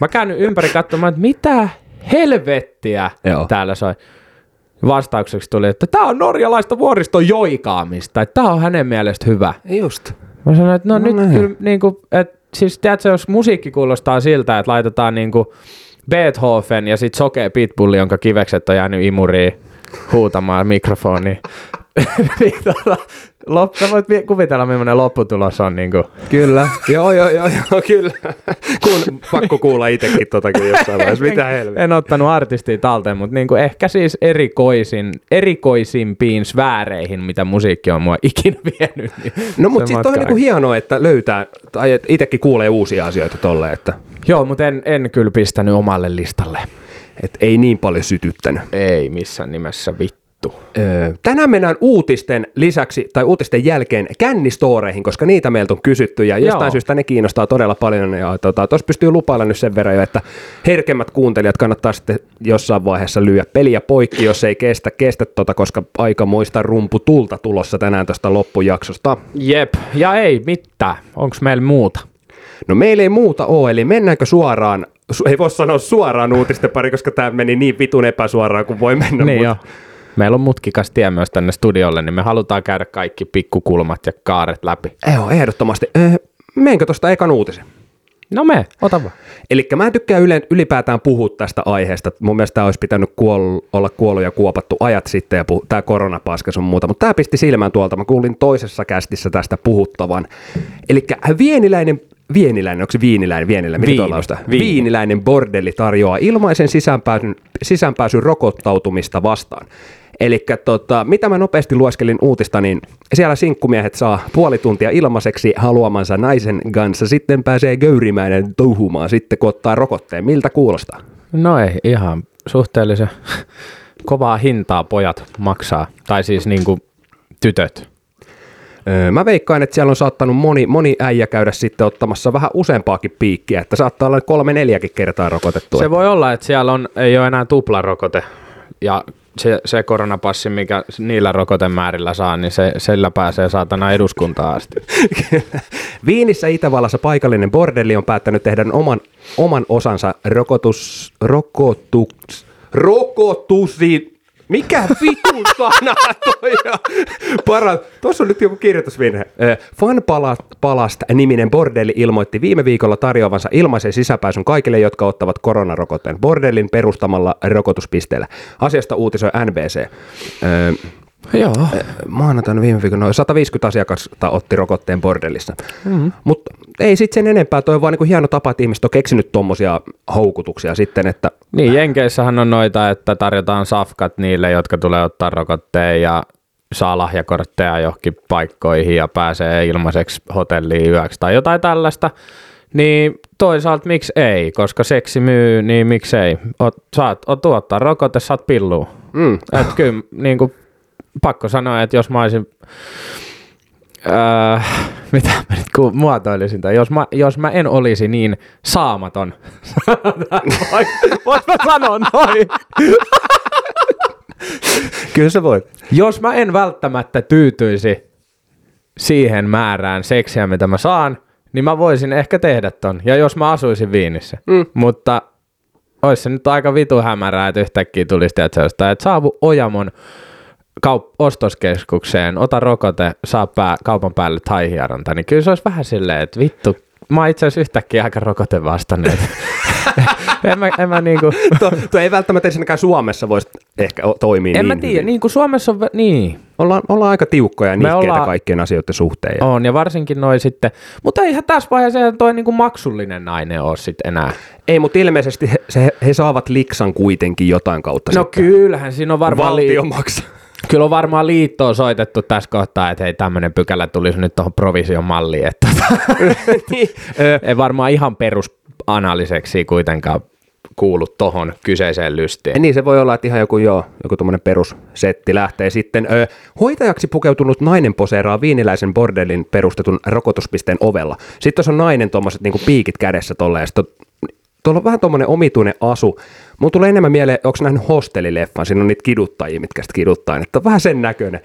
Mä 0.00 0.08
käännyin 0.08 0.40
ympäri 0.40 0.68
katsomaan, 0.68 1.08
että 1.08 1.20
mitä 1.20 1.68
helvettiä 2.12 3.10
Joo. 3.24 3.46
täällä 3.46 3.74
soi. 3.74 3.94
Vastaukseksi 4.86 5.50
tuli, 5.50 5.68
että 5.68 5.86
tämä 5.86 6.06
on 6.06 6.18
norjalaista 6.18 6.78
vuoriston 6.78 7.28
joikaamista, 7.28 8.22
että 8.22 8.34
tämä 8.34 8.52
on 8.52 8.60
hänen 8.60 8.86
mielestä 8.86 9.26
hyvä. 9.26 9.54
Just. 9.64 10.12
Mä 10.44 10.54
sanoin, 10.54 10.74
että 10.74 10.88
no, 10.88 10.98
No 10.98 11.04
nyt 11.04 11.16
niin. 11.16 11.30
kyllä, 11.30 11.56
niin 11.60 11.80
kuin, 11.80 11.96
että 12.12 12.38
siis 12.54 12.78
tiedätkö, 12.78 13.08
jos 13.08 13.28
musiikki 13.28 13.70
kuulostaa 13.70 14.20
siltä, 14.20 14.58
että 14.58 14.72
laitetaan 14.72 15.14
niin 15.14 15.30
kuin 15.30 15.46
Beethoven 16.10 16.88
ja 16.88 16.96
sitten 16.96 17.18
sokea 17.18 17.50
pitbulli, 17.50 17.96
jonka 17.96 18.18
kivekset 18.18 18.68
on 18.68 18.76
jäänyt 18.76 19.04
imuriin 19.04 19.52
huutamaan 20.12 20.66
mikrofoniin. 20.66 21.38
niin 22.40 22.52
tota, 22.64 22.96
lop, 23.46 23.74
sä 23.74 23.90
voit 23.90 24.06
kuvitella, 24.26 24.66
millainen 24.66 24.96
lopputulos 24.96 25.60
on. 25.60 25.76
Niin 25.76 25.90
kuin. 25.90 26.04
Kyllä. 26.30 26.68
joo, 26.88 27.12
joo, 27.12 27.28
joo, 27.28 27.46
joo, 27.48 27.82
kyllä. 27.86 28.10
Kun, 28.82 29.20
pakko 29.32 29.58
kuulla 29.58 29.86
itsekin 29.88 30.26
tota 30.30 30.52
kyllä 30.52 30.68
jossain 30.78 30.98
vaiheessa. 30.98 31.24
Mitä 31.24 31.44
helvettiä. 31.44 31.84
En 31.84 31.92
ottanut 31.92 32.28
artistia 32.28 32.78
talteen, 32.78 33.16
mutta 33.16 33.34
niin 33.34 33.48
kuin 33.48 33.62
ehkä 33.62 33.88
siis 33.88 34.18
erikoisin, 34.20 35.12
erikoisimpiin 35.30 36.44
sfääreihin, 36.44 37.20
mitä 37.20 37.44
musiikki 37.44 37.90
on 37.90 38.02
mua 38.02 38.16
ikinä 38.22 38.56
vienyt. 38.64 39.12
Niin 39.22 39.32
No 39.56 39.68
mutta 39.68 39.86
sitten 39.86 40.06
on 40.06 40.12
matka- 40.12 40.18
niinku 40.18 40.36
hienoa, 40.36 40.76
että 40.76 41.02
löytää, 41.02 41.46
tai 41.72 41.98
itsekin 42.08 42.40
kuulee 42.40 42.68
uusia 42.68 43.06
asioita 43.06 43.38
tolleen, 43.38 43.72
että 43.72 43.92
Joo, 44.28 44.44
mutta 44.44 44.66
en, 44.66 44.82
en 44.84 45.10
kyllä 45.12 45.30
pistänyt 45.30 45.74
omalle 45.74 46.16
listalle. 46.16 46.58
et 47.22 47.38
ei 47.40 47.58
niin 47.58 47.78
paljon 47.78 48.04
sytyttänyt. 48.04 48.62
Ei 48.72 49.10
missään 49.10 49.52
nimessä 49.52 49.98
vittu. 49.98 50.18
Öö, 50.78 51.12
tänään 51.22 51.50
mennään 51.50 51.76
uutisten 51.80 52.46
lisäksi 52.54 53.08
tai 53.12 53.24
uutisten 53.24 53.64
jälkeen 53.64 54.06
kännistoreihin, 54.18 55.02
koska 55.02 55.26
niitä 55.26 55.50
meiltä 55.50 55.74
on 55.74 55.82
kysytty 55.82 56.24
ja 56.24 56.38
jostain 56.38 56.66
Joo. 56.66 56.70
syystä 56.70 56.94
ne 56.94 57.04
kiinnostaa 57.04 57.46
todella 57.46 57.74
paljon. 57.74 58.14
Ja 58.14 58.38
tota, 58.38 58.66
tuossa 58.66 58.84
pystyy 58.84 59.10
lupailla 59.10 59.44
nyt 59.44 59.56
sen 59.56 59.74
verran 59.74 59.94
jo, 59.94 60.02
että 60.02 60.20
herkemmät 60.66 61.10
kuuntelijat 61.10 61.56
kannattaa 61.56 61.92
sitten 61.92 62.18
jossain 62.40 62.84
vaiheessa 62.84 63.24
lyödä 63.24 63.44
peliä 63.52 63.80
poikki, 63.80 64.24
jos 64.24 64.44
ei 64.44 64.54
kestä, 64.54 64.90
kestä 64.90 65.24
tota, 65.24 65.54
koska 65.54 65.82
aika 65.98 66.26
muista 66.26 66.62
rumpu 66.62 66.98
tulta 66.98 67.38
tulossa 67.38 67.78
tänään 67.78 68.06
tästä 68.06 68.34
loppujaksosta. 68.34 69.16
Jep, 69.34 69.74
ja 69.94 70.14
ei 70.14 70.42
mitään. 70.46 70.96
Onko 71.16 71.36
meillä 71.40 71.62
muuta? 71.62 72.00
No 72.68 72.74
meillä 72.74 73.02
ei 73.02 73.08
muuta 73.08 73.46
ole, 73.46 73.70
eli 73.70 73.84
mennäänkö 73.84 74.26
suoraan, 74.26 74.86
su- 75.12 75.28
ei 75.30 75.38
voi 75.38 75.50
sanoa 75.50 75.78
suoraan 75.78 76.32
uutisten 76.32 76.70
pari, 76.70 76.90
koska 76.90 77.10
tämä 77.10 77.30
meni 77.30 77.56
niin 77.56 77.78
vitun 77.78 78.04
epäsuoraan 78.04 78.64
kuin 78.64 78.80
voi 78.80 78.96
mennä. 78.96 79.24
niin 79.24 79.38
mut- 79.38 79.44
jo. 79.44 79.56
Meillä 80.18 80.34
on 80.34 80.40
mutkikas 80.40 80.90
tie 80.90 81.10
myös 81.10 81.30
tänne 81.30 81.52
studiolle, 81.52 82.02
niin 82.02 82.14
me 82.14 82.22
halutaan 82.22 82.62
käydä 82.62 82.84
kaikki 82.84 83.24
pikkukulmat 83.24 84.06
ja 84.06 84.12
kaaret 84.22 84.64
läpi. 84.64 84.92
Joo, 85.14 85.30
ehdottomasti. 85.30 85.86
Öö, 85.96 86.10
menkö 86.54 86.86
tuosta 86.86 87.10
ekan 87.10 87.30
uutisen? 87.30 87.64
No 88.34 88.44
me, 88.44 88.66
ota 88.82 89.02
vaan. 89.02 89.12
Eli 89.50 89.68
mä 89.76 89.86
en 89.86 89.92
tykkää 89.92 90.18
yle, 90.18 90.42
ylipäätään 90.50 91.00
puhua 91.00 91.28
tästä 91.28 91.62
aiheesta. 91.64 92.12
Mun 92.20 92.36
mielestä 92.36 92.54
tämä 92.54 92.64
olisi 92.64 92.78
pitänyt 92.78 93.10
kuol, 93.16 93.60
olla 93.72 93.88
kuollut 93.88 94.22
ja 94.22 94.30
kuopattu 94.30 94.76
ajat 94.80 95.06
sitten 95.06 95.36
ja 95.36 95.44
puhu, 95.44 95.64
tämä 95.68 95.82
koronapaska 95.82 96.52
sun 96.52 96.64
muuta. 96.64 96.86
Mutta 96.86 97.00
tämä 97.06 97.14
pisti 97.14 97.36
silmään 97.36 97.72
tuolta. 97.72 97.96
Mä 97.96 98.04
kuulin 98.04 98.36
toisessa 98.36 98.84
kästissä 98.84 99.30
tästä 99.30 99.56
puhuttavan. 99.56 100.26
Eli 100.88 101.06
vieniläinen 101.38 102.00
Vieniläinen, 102.34 102.82
onko 102.82 102.92
se 102.92 103.00
viiniläinen, 103.00 103.48
vieniläinen, 103.48 104.10
lausta? 104.10 104.36
viini. 104.50 104.64
Viiniläinen 104.64 105.24
bordelli 105.24 105.72
tarjoaa 105.72 106.16
ilmaisen 106.16 106.68
sisäänpääsyn, 106.68 107.36
sisäänpääsyn 107.62 108.22
rokottautumista 108.22 109.22
vastaan. 109.22 109.66
Eli 110.20 110.44
tota, 110.64 111.04
mitä 111.04 111.28
mä 111.28 111.38
nopeasti 111.38 111.74
lueskelin 111.74 112.18
uutista, 112.22 112.60
niin 112.60 112.80
siellä 113.14 113.36
sinkkumiehet 113.36 113.94
saa 113.94 114.18
puoli 114.32 114.58
tuntia 114.58 114.90
ilmaiseksi 114.90 115.52
haluamansa 115.56 116.16
naisen 116.16 116.60
kanssa. 116.72 117.08
Sitten 117.08 117.44
pääsee 117.44 117.76
göyrimäinen 117.76 118.54
touhumaan 118.54 119.08
sitten, 119.08 119.38
kun 119.38 119.48
ottaa 119.48 119.74
rokotteen. 119.74 120.24
Miltä 120.24 120.50
kuulostaa? 120.50 121.00
No 121.32 121.58
ei, 121.58 121.78
ihan 121.84 122.22
suhteellisen 122.46 123.10
kovaa 124.04 124.36
hintaa 124.36 124.84
pojat 124.84 125.24
maksaa. 125.38 125.86
Tai 126.06 126.24
siis 126.24 126.46
niinku 126.46 126.78
tytöt. 127.40 127.88
Öö, 128.88 129.10
Mä 129.10 129.24
veikkaan, 129.24 129.62
että 129.62 129.74
siellä 129.74 129.90
on 129.90 129.96
saattanut 129.96 130.36
moni, 130.36 130.66
moni 130.66 130.96
äijä 130.98 131.26
käydä 131.26 131.52
sitten 131.52 131.86
ottamassa 131.86 132.32
vähän 132.32 132.50
useampaakin 132.54 133.16
piikkiä, 133.18 133.60
että 133.60 133.76
saattaa 133.76 134.06
olla 134.06 134.20
kolme 134.20 134.52
neljäkin 134.52 134.90
kertaa 134.94 135.28
rokotettu. 135.28 135.78
Se 135.78 135.90
voi 135.90 136.08
olla, 136.08 136.32
että 136.32 136.46
siellä 136.46 136.72
on, 136.72 136.88
ei 136.96 137.18
ole 137.18 137.26
enää 137.26 137.44
tuplarokote. 137.44 138.22
Ja 138.80 139.04
se, 139.38 139.60
se 139.64 139.82
koronapassi, 139.82 140.50
mikä 140.50 140.84
niillä 140.98 141.32
rokotemäärillä 141.32 142.14
saa, 142.14 142.36
niin 142.36 142.50
se, 142.50 142.72
sillä 142.78 143.10
pääsee 143.10 143.48
saatana 143.48 143.92
eduskuntaan 143.92 144.56
asti. 144.56 144.76
Viinissä 146.06 146.48
Itävallassa 146.48 146.98
paikallinen 146.98 147.50
bordelli 147.50 147.96
on 147.96 148.04
päättänyt 148.04 148.42
tehdä 148.42 148.64
oman, 148.72 149.00
oman 149.36 149.66
osansa 149.68 150.14
rokotus, 150.24 151.12
rokotus, 151.20 152.46
rokotusi, 152.72 154.17
mikä 154.48 154.88
vitun 155.00 155.44
sana 155.58 155.94
toi 156.24 156.52
on? 156.64 156.78
Para, 157.46 157.78
tuossa 158.00 158.24
on 158.24 158.28
nyt 158.28 158.40
joku 158.40 158.56
kirjoitusvirhe. 158.56 159.24
Fun 159.76 160.02
Palast 160.60 161.02
niminen 161.14 161.50
bordelli 161.50 161.92
ilmoitti 161.96 162.40
viime 162.40 162.64
viikolla 162.64 162.96
tarjoavansa 162.96 163.48
ilmaisen 163.52 163.92
sisäpääsyn 163.92 164.44
kaikille, 164.44 164.78
jotka 164.78 165.06
ottavat 165.06 165.38
koronarokotteen 165.38 166.18
bordellin 166.20 166.68
perustamalla 166.72 167.36
rokotuspisteellä. 167.44 168.26
Asiasta 168.60 168.94
uutisoi 168.94 169.30
NBC. 169.46 169.90
Joo. 171.32 171.52
maanantaina 172.08 172.60
viime 172.60 172.82
viikolla 172.82 173.04
noin 173.04 173.14
150 173.14 173.68
asiakasta 173.68 174.30
otti 174.30 174.56
rokotteen 174.56 175.00
bordellissa. 175.00 175.54
Mm-hmm. 175.84 176.12
Mutta 176.24 176.54
ei 176.80 176.96
sitten 176.96 177.14
sen 177.24 177.30
enempää, 177.30 177.62
toi 177.62 177.74
on 177.74 177.80
vaan 177.80 177.92
niinku 177.92 178.04
hieno 178.04 178.28
tapa, 178.28 178.50
että 178.50 178.62
ihmiset 178.62 178.84
on 178.84 178.90
keksinyt 178.90 179.32
tuommoisia 179.32 179.80
houkutuksia 180.14 180.74
sitten, 180.74 181.06
että 181.06 181.30
Niin, 181.52 181.74
Jenkeissähän 181.74 182.38
on 182.38 182.50
noita, 182.50 182.90
että 182.90 183.16
tarjotaan 183.16 183.66
safkat 183.66 184.18
niille, 184.18 184.50
jotka 184.50 184.78
tulee 184.78 185.04
ottaa 185.04 185.30
rokotteen 185.30 186.02
ja 186.02 186.22
saa 186.74 186.98
lahjakortteja 186.98 187.80
johonkin 187.80 188.16
paikkoihin 188.28 188.96
ja 188.96 189.08
pääsee 189.08 189.66
ilmaiseksi 189.66 190.22
hotelliin 190.34 190.90
yöksi 190.90 191.20
tai 191.20 191.34
jotain 191.34 191.60
tällaista. 191.60 192.10
Niin 192.74 193.14
toisaalta 193.38 193.88
miksi 193.88 194.12
ei, 194.16 194.52
koska 194.52 194.84
seksi 194.84 195.20
myy, 195.20 195.62
niin 195.62 195.86
miksi 195.86 196.16
ei. 196.16 196.38
Ot, 196.58 196.74
saat, 196.96 197.18
ot, 197.26 197.46
ottaa 197.46 197.78
rokote, 197.78 198.20
saat 198.20 198.46
pillua. 198.46 198.88
mm, 199.12 199.34
Et 199.34 199.72
kyllä, 199.76 200.02
niin 200.12 200.38
kuin, 200.38 200.54
pakko 201.22 201.48
sanoa, 201.48 201.82
että 201.82 201.96
jos 201.96 202.10
mä 202.10 202.22
olisin, 202.22 202.46
öö, 204.06 204.58
mitä 205.12 205.28
mä 205.28 205.56
nyt 205.56 205.94
muotoilisin, 205.94 206.60
tai 206.60 206.74
jos 206.74 206.90
mä, 206.90 207.06
jos 207.12 207.38
mä 207.38 207.50
en 207.50 207.66
olisi 207.66 208.08
niin 208.08 208.36
saamaton, 208.64 209.34
vois 211.26 211.46
mä 211.46 211.54
sanoa 211.64 211.98
noin, 211.98 212.48
kyllä 215.14 215.30
sä 215.30 215.42
voit. 215.42 215.64
jos 215.92 216.20
mä 216.20 216.34
en 216.34 216.52
välttämättä 216.52 217.22
tyytyisi 217.22 218.08
siihen 218.98 219.50
määrään 219.50 220.04
seksiä, 220.04 220.46
mitä 220.46 220.66
mä 220.66 220.78
saan, 220.78 221.18
niin 221.52 221.64
mä 221.64 221.78
voisin 221.78 222.12
ehkä 222.12 222.38
tehdä 222.38 222.70
ton, 222.70 223.00
ja 223.04 223.16
jos 223.16 223.36
mä 223.36 223.50
asuisin 223.50 223.92
Viinissä, 223.92 224.38
Mm. 224.46 224.66
mutta 224.74 225.22
olisi 226.02 226.22
se 226.22 226.30
nyt 226.30 226.46
aika 226.46 226.74
vitu 226.74 227.02
hämärää, 227.02 227.48
että 227.48 227.60
yhtäkkiä 227.60 228.04
tulisi 228.04 228.34
tietysti 228.34 228.84
että 228.84 229.02
saavu 229.02 229.38
Ojamon 229.40 229.90
kaup- 230.86 231.14
ostoskeskukseen, 231.18 232.38
ota 232.38 232.60
rokote, 232.60 233.12
saa 233.24 233.46
pää, 233.46 233.76
kaupan 233.84 234.14
päälle 234.14 234.40
taihieranta, 234.44 235.14
niin 235.14 235.24
kyllä 235.26 235.42
se 235.42 235.50
olisi 235.50 235.62
vähän 235.64 235.84
silleen, 235.84 236.20
että 236.20 236.40
vittu, 236.40 236.76
mä 237.08 237.20
oon 237.20 237.28
itse 237.30 237.46
asiassa 237.46 237.60
yhtäkkiä 237.60 238.04
aika 238.04 238.20
rokote 238.20 238.64
vastanneet. 238.64 239.18
en 240.44 240.58
mä, 240.58 240.70
en 240.78 240.88
mä 240.88 241.00
niinku, 241.00 241.30
Tuo, 241.58 241.70
tuo 241.90 242.00
ei 242.00 242.10
välttämättä 242.10 242.48
ensinnäkään 242.48 242.78
Suomessa 242.78 243.28
voisi 243.28 243.48
ehkä 243.78 244.02
toimia 244.20 244.50
en 244.50 244.68
niin 244.68 244.76
mä 244.76 244.80
tiedä, 244.80 245.02
niin 245.06 245.20
kuin 245.20 245.30
Suomessa 245.30 245.72
on, 245.72 245.78
niin, 245.92 246.38
Ollaan, 246.58 246.82
ollaan 246.88 247.10
aika 247.10 247.26
tiukkoja 247.26 247.70
ja 247.70 247.76
nihkeitä 247.76 247.96
ollaan- 247.96 248.24
kaikkien 248.26 248.60
asioiden 248.60 248.94
suhteen. 248.94 249.36
Ja... 249.40 249.46
on, 249.46 249.64
ja 249.64 249.72
varsinkin 249.72 250.20
noin 250.20 250.40
sitten, 250.40 250.70
mutta 251.02 251.22
eihän 251.22 251.44
tässä 251.44 251.68
vaiheessa 251.70 251.98
eihän 251.98 252.18
toi 252.18 252.34
niinku 252.34 252.52
maksullinen 252.52 253.24
nainen 253.24 253.62
ole 253.62 253.76
sitten 253.76 254.08
enää. 254.08 254.32
Ei, 254.68 254.78
mutta 254.78 254.98
ilmeisesti 254.98 255.50
he, 255.50 255.56
se, 255.68 255.88
he 256.06 256.14
saavat 256.14 256.48
liksan 256.48 256.94
kuitenkin 256.94 257.48
jotain 257.48 257.82
kautta 257.82 258.12
No 258.14 258.22
sitten. 258.22 258.44
kyllähän 258.44 258.92
siinä 258.92 259.12
on 259.14 259.20
varmaan 259.20 259.50
Valtio 259.50 259.82
li- 259.82 259.88
maksaa. 259.88 260.24
Kyllä 260.68 260.84
on 260.84 260.90
varmaan 260.90 261.26
liittoon 261.26 261.74
soitettu 261.74 262.22
tässä 262.22 262.50
kohtaa, 262.50 262.90
että 262.90 263.04
hei 263.04 263.14
tämmöinen 263.14 263.52
pykälä 263.52 263.86
tulisi 263.86 264.20
nyt 264.20 264.34
tuohon 264.34 264.52
provision 264.52 265.04
malliin, 265.04 265.46
että 265.46 265.68
niin, 266.70 266.88
ö, 267.20 267.38
ei 267.42 267.56
varmaan 267.56 267.90
ihan 267.90 268.16
perusanalyseksi 268.16 269.64
kuitenkaan 269.64 270.20
kuulu 270.76 271.06
tohon 271.06 271.52
kyseiseen 271.64 272.16
lystiin. 272.16 272.62
Niin 272.62 272.74
se 272.74 272.84
voi 272.84 273.00
olla, 273.00 273.14
että 273.14 273.26
ihan 273.26 273.40
joku, 273.40 273.58
joo, 273.58 273.84
joku 274.04 274.16
tuommoinen 274.16 274.40
perussetti 274.40 275.34
lähtee 275.34 275.70
sitten. 275.70 276.08
Ö, 276.10 276.26
hoitajaksi 276.60 277.06
pukeutunut 277.06 277.60
nainen 277.60 277.94
poseeraa 277.94 278.40
viiniläisen 278.40 278.94
bordellin 278.94 279.44
perustetun 279.44 280.00
rokotuspisteen 280.06 280.78
ovella. 280.80 281.16
Sitten 281.40 281.54
tuossa 281.54 281.72
on 281.72 281.78
nainen 281.78 282.10
tuommoiset 282.10 282.40
niinku 282.40 282.60
piikit 282.66 282.98
kädessä 282.98 283.34
tolleen, 283.34 283.62
ja 283.62 283.66
sit 283.66 283.78
on, 283.78 283.86
tuolla 284.64 284.78
on 284.78 284.84
vähän 284.84 285.00
tuommoinen 285.00 285.28
omituinen 285.28 285.74
asu. 285.80 286.20
Mun 286.60 286.70
tulee 286.70 286.90
enemmän 286.90 287.12
mieleen, 287.12 287.38
onko 287.44 287.58
nähnyt 287.62 287.88
hostelileffan, 287.88 288.66
siinä 288.66 288.80
on 288.80 288.86
niitä 288.86 289.02
kiduttajia, 289.02 289.60
mitkä 289.60 289.82
sitten 289.82 289.94
kiduttaa, 289.94 290.36
että 290.36 290.64
vähän 290.64 290.80
sen 290.80 291.02
näköinen. 291.02 291.40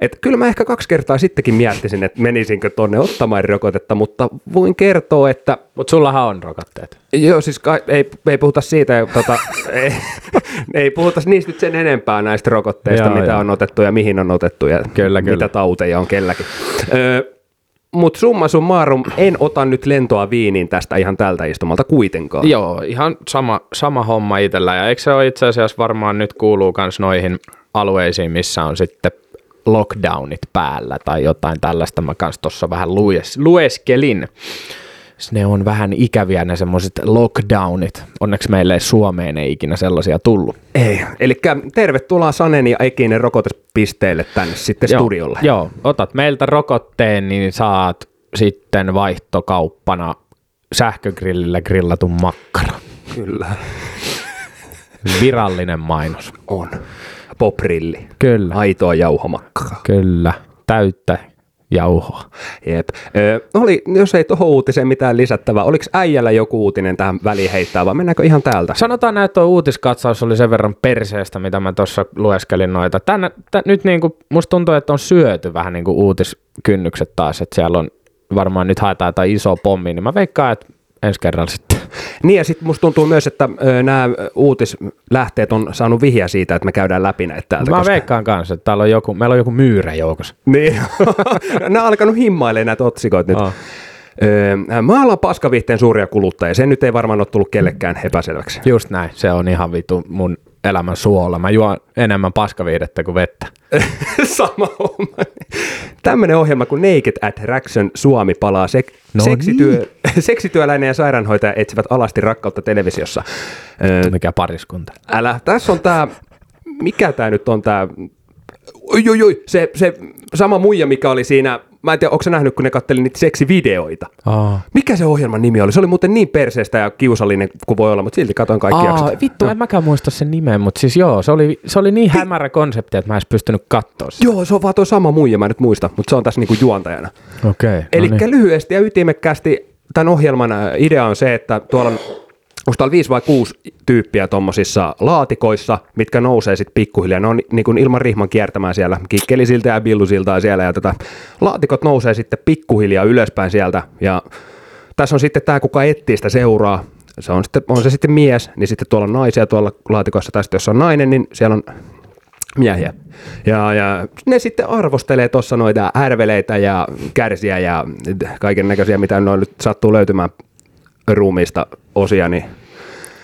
Et 0.00 0.18
kyllä 0.20 0.36
mä 0.36 0.46
ehkä 0.46 0.64
kaksi 0.64 0.88
kertaa 0.88 1.18
sittenkin 1.18 1.54
miettisin, 1.54 2.02
että 2.04 2.22
menisinkö 2.22 2.70
tonne 2.70 2.98
ottamaan 2.98 3.44
rokotetta, 3.44 3.94
mutta 3.94 4.28
voin 4.54 4.74
kertoa, 4.74 5.30
että 5.30 5.58
Mutta 5.74 5.90
sullahan 5.90 6.22
on 6.22 6.42
rokotteet. 6.42 6.98
Joo, 7.12 7.40
siis 7.40 7.58
ka- 7.58 7.78
ei, 7.88 8.10
ei 8.28 8.38
puhuta 8.38 8.60
siitä, 8.60 9.06
tota, 9.14 9.38
ei, 9.72 9.92
ei 10.74 10.90
puhuta 10.90 11.20
niistä 11.26 11.50
nyt 11.52 11.60
sen 11.60 11.74
enempää 11.74 12.22
näistä 12.22 12.50
rokotteista, 12.50 13.06
Joo, 13.06 13.14
mitä 13.16 13.30
joo. 13.32 13.40
on 13.40 13.50
otettu 13.50 13.82
ja 13.82 13.92
mihin 13.92 14.18
on 14.18 14.30
otettu 14.30 14.66
ja 14.66 14.82
Kyllä, 14.94 15.20
mitä 15.20 15.30
kyllä. 15.32 15.48
tauteja 15.48 15.98
on 15.98 16.06
kelläkin. 16.06 16.46
Öö, 16.94 17.22
Mutta 17.94 18.20
summa 18.20 18.48
summarum, 18.48 19.02
en 19.16 19.36
ota 19.40 19.64
nyt 19.64 19.86
lentoa 19.86 20.30
viiniin 20.30 20.68
tästä 20.68 20.96
ihan 20.96 21.16
tältä 21.16 21.44
istumalta 21.44 21.84
kuitenkaan. 21.84 22.48
Joo, 22.48 22.82
ihan 22.86 23.16
sama, 23.28 23.60
sama 23.72 24.02
homma 24.02 24.38
itsellä. 24.38 24.74
Ja 24.74 24.88
eikö 24.88 25.02
se 25.02 25.12
ole 25.12 25.26
itse 25.26 25.46
asiassa 25.46 25.76
varmaan 25.78 26.18
nyt 26.18 26.32
kuuluu 26.32 26.72
myös 26.76 27.00
noihin 27.00 27.38
alueisiin, 27.74 28.30
missä 28.30 28.64
on 28.64 28.76
sitten 28.76 29.12
lockdownit 29.66 30.40
päällä 30.52 30.96
tai 31.04 31.24
jotain 31.24 31.60
tällaista. 31.60 32.02
Mä 32.02 32.14
kans 32.14 32.38
tuossa 32.38 32.70
vähän 32.70 32.94
lues, 32.94 33.38
lueskelin. 33.38 34.28
Ne 35.32 35.46
on 35.46 35.64
vähän 35.64 35.92
ikäviä 35.92 36.44
ne 36.44 36.56
semmoiset 36.56 36.92
lockdownit. 37.04 38.04
Onneksi 38.20 38.50
meille 38.50 38.80
Suomeen 38.80 39.38
ei 39.38 39.52
ikinä 39.52 39.76
sellaisia 39.76 40.18
tullut. 40.18 40.56
Ei, 40.74 41.00
eli 41.20 41.34
tervetuloa 41.74 42.32
Sanen 42.32 42.66
ja 42.66 42.76
Ekinen 42.80 43.20
rokotuspisteelle 43.20 44.24
tänne 44.34 44.56
sitten 44.56 44.88
studiolle. 44.88 45.38
Joo, 45.42 45.70
otat 45.84 46.14
meiltä 46.14 46.46
rokotteen, 46.46 47.28
niin 47.28 47.52
saat 47.52 48.08
sitten 48.34 48.94
vaihtokauppana 48.94 50.14
sähkögrillillä 50.74 51.60
grillatun 51.60 52.16
makkara. 52.20 52.74
Kyllä, 53.14 53.46
Virallinen 55.20 55.80
mainos. 55.80 56.32
on. 56.46 56.68
Poprilli. 57.38 58.08
Kyllä. 58.18 58.54
Aitoa 58.54 58.94
jauhomakkaa. 58.94 59.80
Kyllä, 59.82 60.32
täyttä 60.66 61.18
jauhoa. 61.70 62.22
Jep. 62.66 62.88
Ö, 63.16 63.40
oli, 63.54 63.82
jos 63.94 64.14
ei 64.14 64.24
tuohon 64.24 64.48
uutiseen 64.48 64.88
mitään 64.88 65.16
lisättävää, 65.16 65.64
oliko 65.64 65.84
äijällä 65.92 66.30
joku 66.30 66.64
uutinen 66.64 66.96
tähän 66.96 67.18
väliin 67.24 67.50
heittää, 67.50 67.86
vai 67.86 67.94
mennäänkö 67.94 68.24
ihan 68.24 68.42
täältä? 68.42 68.74
Sanotaan 68.76 69.14
näin, 69.14 69.24
että 69.24 69.40
tuo 69.40 69.44
uutiskatsaus 69.44 70.22
oli 70.22 70.36
sen 70.36 70.50
verran 70.50 70.76
perseestä, 70.82 71.38
mitä 71.38 71.60
mä 71.60 71.72
tuossa 71.72 72.06
lueskelin 72.16 72.72
noita. 72.72 73.00
Tän, 73.00 73.30
tän, 73.50 73.62
nyt 73.66 73.84
niinku, 73.84 74.16
musta 74.30 74.50
tuntuu, 74.50 74.74
että 74.74 74.92
on 74.92 74.98
syöty 74.98 75.54
vähän 75.54 75.72
niinku 75.72 75.92
uutiskynnykset 75.92 77.12
taas, 77.16 77.40
että 77.40 77.54
siellä 77.54 77.78
on 77.78 77.88
varmaan 78.34 78.66
nyt 78.66 78.78
haetaan 78.78 79.08
jotain 79.08 79.32
iso 79.32 79.56
pommi, 79.56 79.94
niin 79.94 80.04
mä 80.04 80.14
veikkaan, 80.14 80.52
että 80.52 80.66
ensi 81.02 81.20
kerralla 81.20 81.50
sitten. 81.50 81.78
Niin 82.22 82.36
ja 82.36 82.44
sitten 82.44 82.66
musta 82.66 82.80
tuntuu 82.80 83.06
myös, 83.06 83.26
että 83.26 83.48
nämä 83.82 84.08
uutislähteet 84.34 85.52
on 85.52 85.68
saanut 85.72 86.00
vihja 86.00 86.28
siitä, 86.28 86.54
että 86.54 86.66
me 86.66 86.72
käydään 86.72 87.02
läpi 87.02 87.26
näitä 87.26 87.46
täältä. 87.48 87.70
Mä 87.70 87.82
veikkaan 87.86 88.24
kanssa, 88.24 88.54
että 88.54 88.64
täällä 88.64 88.82
on 88.82 88.90
joku, 88.90 89.14
meillä 89.14 89.32
on 89.32 89.38
joku 89.38 89.50
myyrä 89.50 89.94
joukossa. 89.94 90.34
Niin, 90.46 90.80
nämä 91.60 91.82
on 91.82 91.88
alkanut 91.88 92.16
himmailemaan 92.16 92.66
näitä 92.66 92.84
otsikoita 92.84 93.32
nyt. 93.32 93.40
Oh. 93.40 93.52
Öö, 94.22 94.56
mä 94.82 95.02
ollaan 95.02 95.18
paskaviihteen 95.18 95.78
suuria 95.78 96.06
kuluttajia, 96.06 96.54
se 96.54 96.66
nyt 96.66 96.82
ei 96.84 96.92
varmaan 96.92 97.20
ole 97.20 97.26
tullut 97.26 97.48
kellekään 97.50 98.00
epäselväksi. 98.04 98.60
Just 98.66 98.90
näin, 98.90 99.10
se 99.14 99.32
on 99.32 99.48
ihan 99.48 99.72
vitu 99.72 100.02
mun 100.08 100.36
elämän 100.64 100.96
suola. 100.96 101.38
Mä 101.38 101.50
juon 101.50 101.76
enemmän 101.96 102.32
paskaviihdettä 102.32 103.04
kuin 103.04 103.14
vettä. 103.14 103.46
Sama 104.24 104.68
homma. 104.78 105.16
tämmöinen 106.02 106.36
ohjelma 106.36 106.66
kuin 106.66 106.82
Naked 106.82 107.12
Attraction 107.22 107.90
Suomi 107.94 108.34
palaa 108.34 108.66
sek- 108.66 108.94
No 109.14 109.24
seksityö- 109.24 109.86
seksityöläinen 110.18 110.86
ja 110.86 110.94
sairaanhoitaja 110.94 111.52
etsivät 111.56 111.86
alasti 111.90 112.20
rakkautta 112.20 112.62
televisiossa. 112.62 113.22
Mikä 114.12 114.32
pariskunta? 114.32 114.92
älä, 115.12 115.40
tässä 115.44 115.72
on 115.72 115.80
tää, 115.80 116.08
mikä 116.82 117.12
tää 117.12 117.30
nyt 117.30 117.48
on 117.48 117.62
tää, 117.62 117.88
oi, 118.82 119.04
oi, 119.10 119.22
oi, 119.22 119.42
se, 119.46 119.70
se 119.74 119.94
sama 120.34 120.58
muija, 120.58 120.86
mikä 120.86 121.10
oli 121.10 121.24
siinä, 121.24 121.60
mä 121.82 121.92
en 121.92 121.98
tiedä, 121.98 122.10
onko 122.10 122.22
sä 122.22 122.30
nähnyt, 122.30 122.54
kun 122.54 122.64
ne 122.64 122.70
katteli 122.70 123.02
niitä 123.02 123.18
seksivideoita. 123.18 124.06
Aa. 124.26 124.60
Mikä 124.74 124.96
se 124.96 125.04
ohjelman 125.04 125.42
nimi 125.42 125.60
oli? 125.60 125.72
Se 125.72 125.78
oli 125.78 125.86
muuten 125.86 126.14
niin 126.14 126.28
perseestä 126.28 126.78
ja 126.78 126.90
kiusallinen 126.90 127.48
kuin 127.66 127.76
voi 127.76 127.92
olla, 127.92 128.02
mutta 128.02 128.14
silti 128.14 128.34
katoin 128.34 128.60
kaikki 128.60 128.80
Aa, 128.80 128.86
jaksot. 128.86 129.20
vittu, 129.20 129.46
en 129.46 129.58
mäkään 129.58 129.84
muista 129.84 130.10
sen 130.10 130.30
nimen, 130.30 130.60
mutta 130.60 130.80
siis 130.80 130.96
joo, 130.96 131.22
se 131.22 131.32
oli, 131.32 131.60
se 131.66 131.78
oli 131.78 131.90
niin 131.90 132.10
hämärä 132.10 132.48
konsepti, 132.48 132.96
että 132.96 133.12
mä 133.12 133.16
en 133.16 133.22
pystynyt 133.28 133.62
katsoa 133.68 134.10
sitä. 134.10 134.24
Joo, 134.24 134.44
se 134.44 134.54
on 134.54 134.62
vaan 134.62 134.74
tuo 134.74 134.84
sama 134.84 135.10
muija, 135.10 135.38
mä 135.38 135.44
en 135.44 135.50
nyt 135.50 135.60
muista, 135.60 135.90
mutta 135.96 136.10
se 136.10 136.16
on 136.16 136.22
tässä 136.22 136.40
niinku 136.40 136.56
juontajana. 136.60 137.08
Okei. 137.50 137.78
Okay, 137.78 137.88
Eli 137.92 138.10
lyhyesti 138.30 138.74
ja 138.74 138.80
ytimekkäästi 138.80 139.66
tämän 139.94 140.12
ohjelman 140.12 140.50
idea 140.76 141.04
on 141.04 141.16
se, 141.16 141.34
että 141.34 141.60
tuolla 141.60 141.90
on 141.90 141.98
Onko 142.68 142.76
täällä 142.78 142.92
viisi 142.92 143.10
vai 143.10 143.20
kuusi 143.20 143.54
tyyppiä 143.86 144.28
tuommoisissa 144.28 144.94
laatikoissa, 145.00 145.78
mitkä 145.96 146.20
nousee 146.20 146.56
sitten 146.56 146.74
pikkuhiljaa. 146.74 147.20
Ne 147.20 147.26
on 147.26 147.40
niin 147.52 147.78
ilman 147.78 148.00
rihman 148.00 148.28
kiertämään 148.28 148.74
siellä, 148.74 149.00
kikkelisiltä 149.08 149.68
ja 149.68 149.80
billusilta 149.80 150.40
siellä. 150.40 150.64
Ja 150.64 150.72
tota, 150.72 150.94
laatikot 151.40 151.84
nousee 151.84 152.14
sitten 152.14 152.38
pikkuhiljaa 152.44 153.04
ylöspäin 153.04 153.50
sieltä. 153.50 153.82
Ja 154.00 154.22
tässä 154.96 155.16
on 155.16 155.20
sitten 155.20 155.42
tämä, 155.42 155.60
kuka 155.60 155.84
etsii 155.84 156.16
sitä 156.16 156.28
seuraa. 156.28 156.84
Se 157.20 157.32
on, 157.32 157.44
sitten, 157.44 157.62
on 157.68 157.82
se 157.82 157.90
sitten 157.90 158.10
mies, 158.10 158.50
niin 158.56 158.68
sitten 158.68 158.86
tuolla 158.90 159.04
on 159.04 159.12
naisia 159.12 159.46
tuolla 159.46 159.72
laatikossa. 159.88 160.32
Tai 160.32 160.44
sitten 160.44 160.56
jos 160.56 160.68
on 160.68 160.78
nainen, 160.78 161.10
niin 161.10 161.26
siellä 161.32 161.54
on 161.54 161.62
miehiä. 162.58 162.94
Ja, 163.46 163.74
ja 163.74 164.08
ne 164.26 164.38
sitten 164.38 164.68
arvostelee 164.68 165.28
tuossa 165.28 165.56
noita 165.56 165.90
ärveleitä 165.96 166.56
ja 166.56 166.88
kärsiä 167.14 167.58
ja 167.58 167.84
kaiken 168.40 168.68
näköisiä, 168.68 168.98
mitä 168.98 169.20
noin 169.20 169.40
nyt 169.40 169.54
sattuu 169.60 169.92
löytymään 169.92 170.30
ruumiista 171.14 171.66
osia, 171.94 172.28
niin 172.28 172.44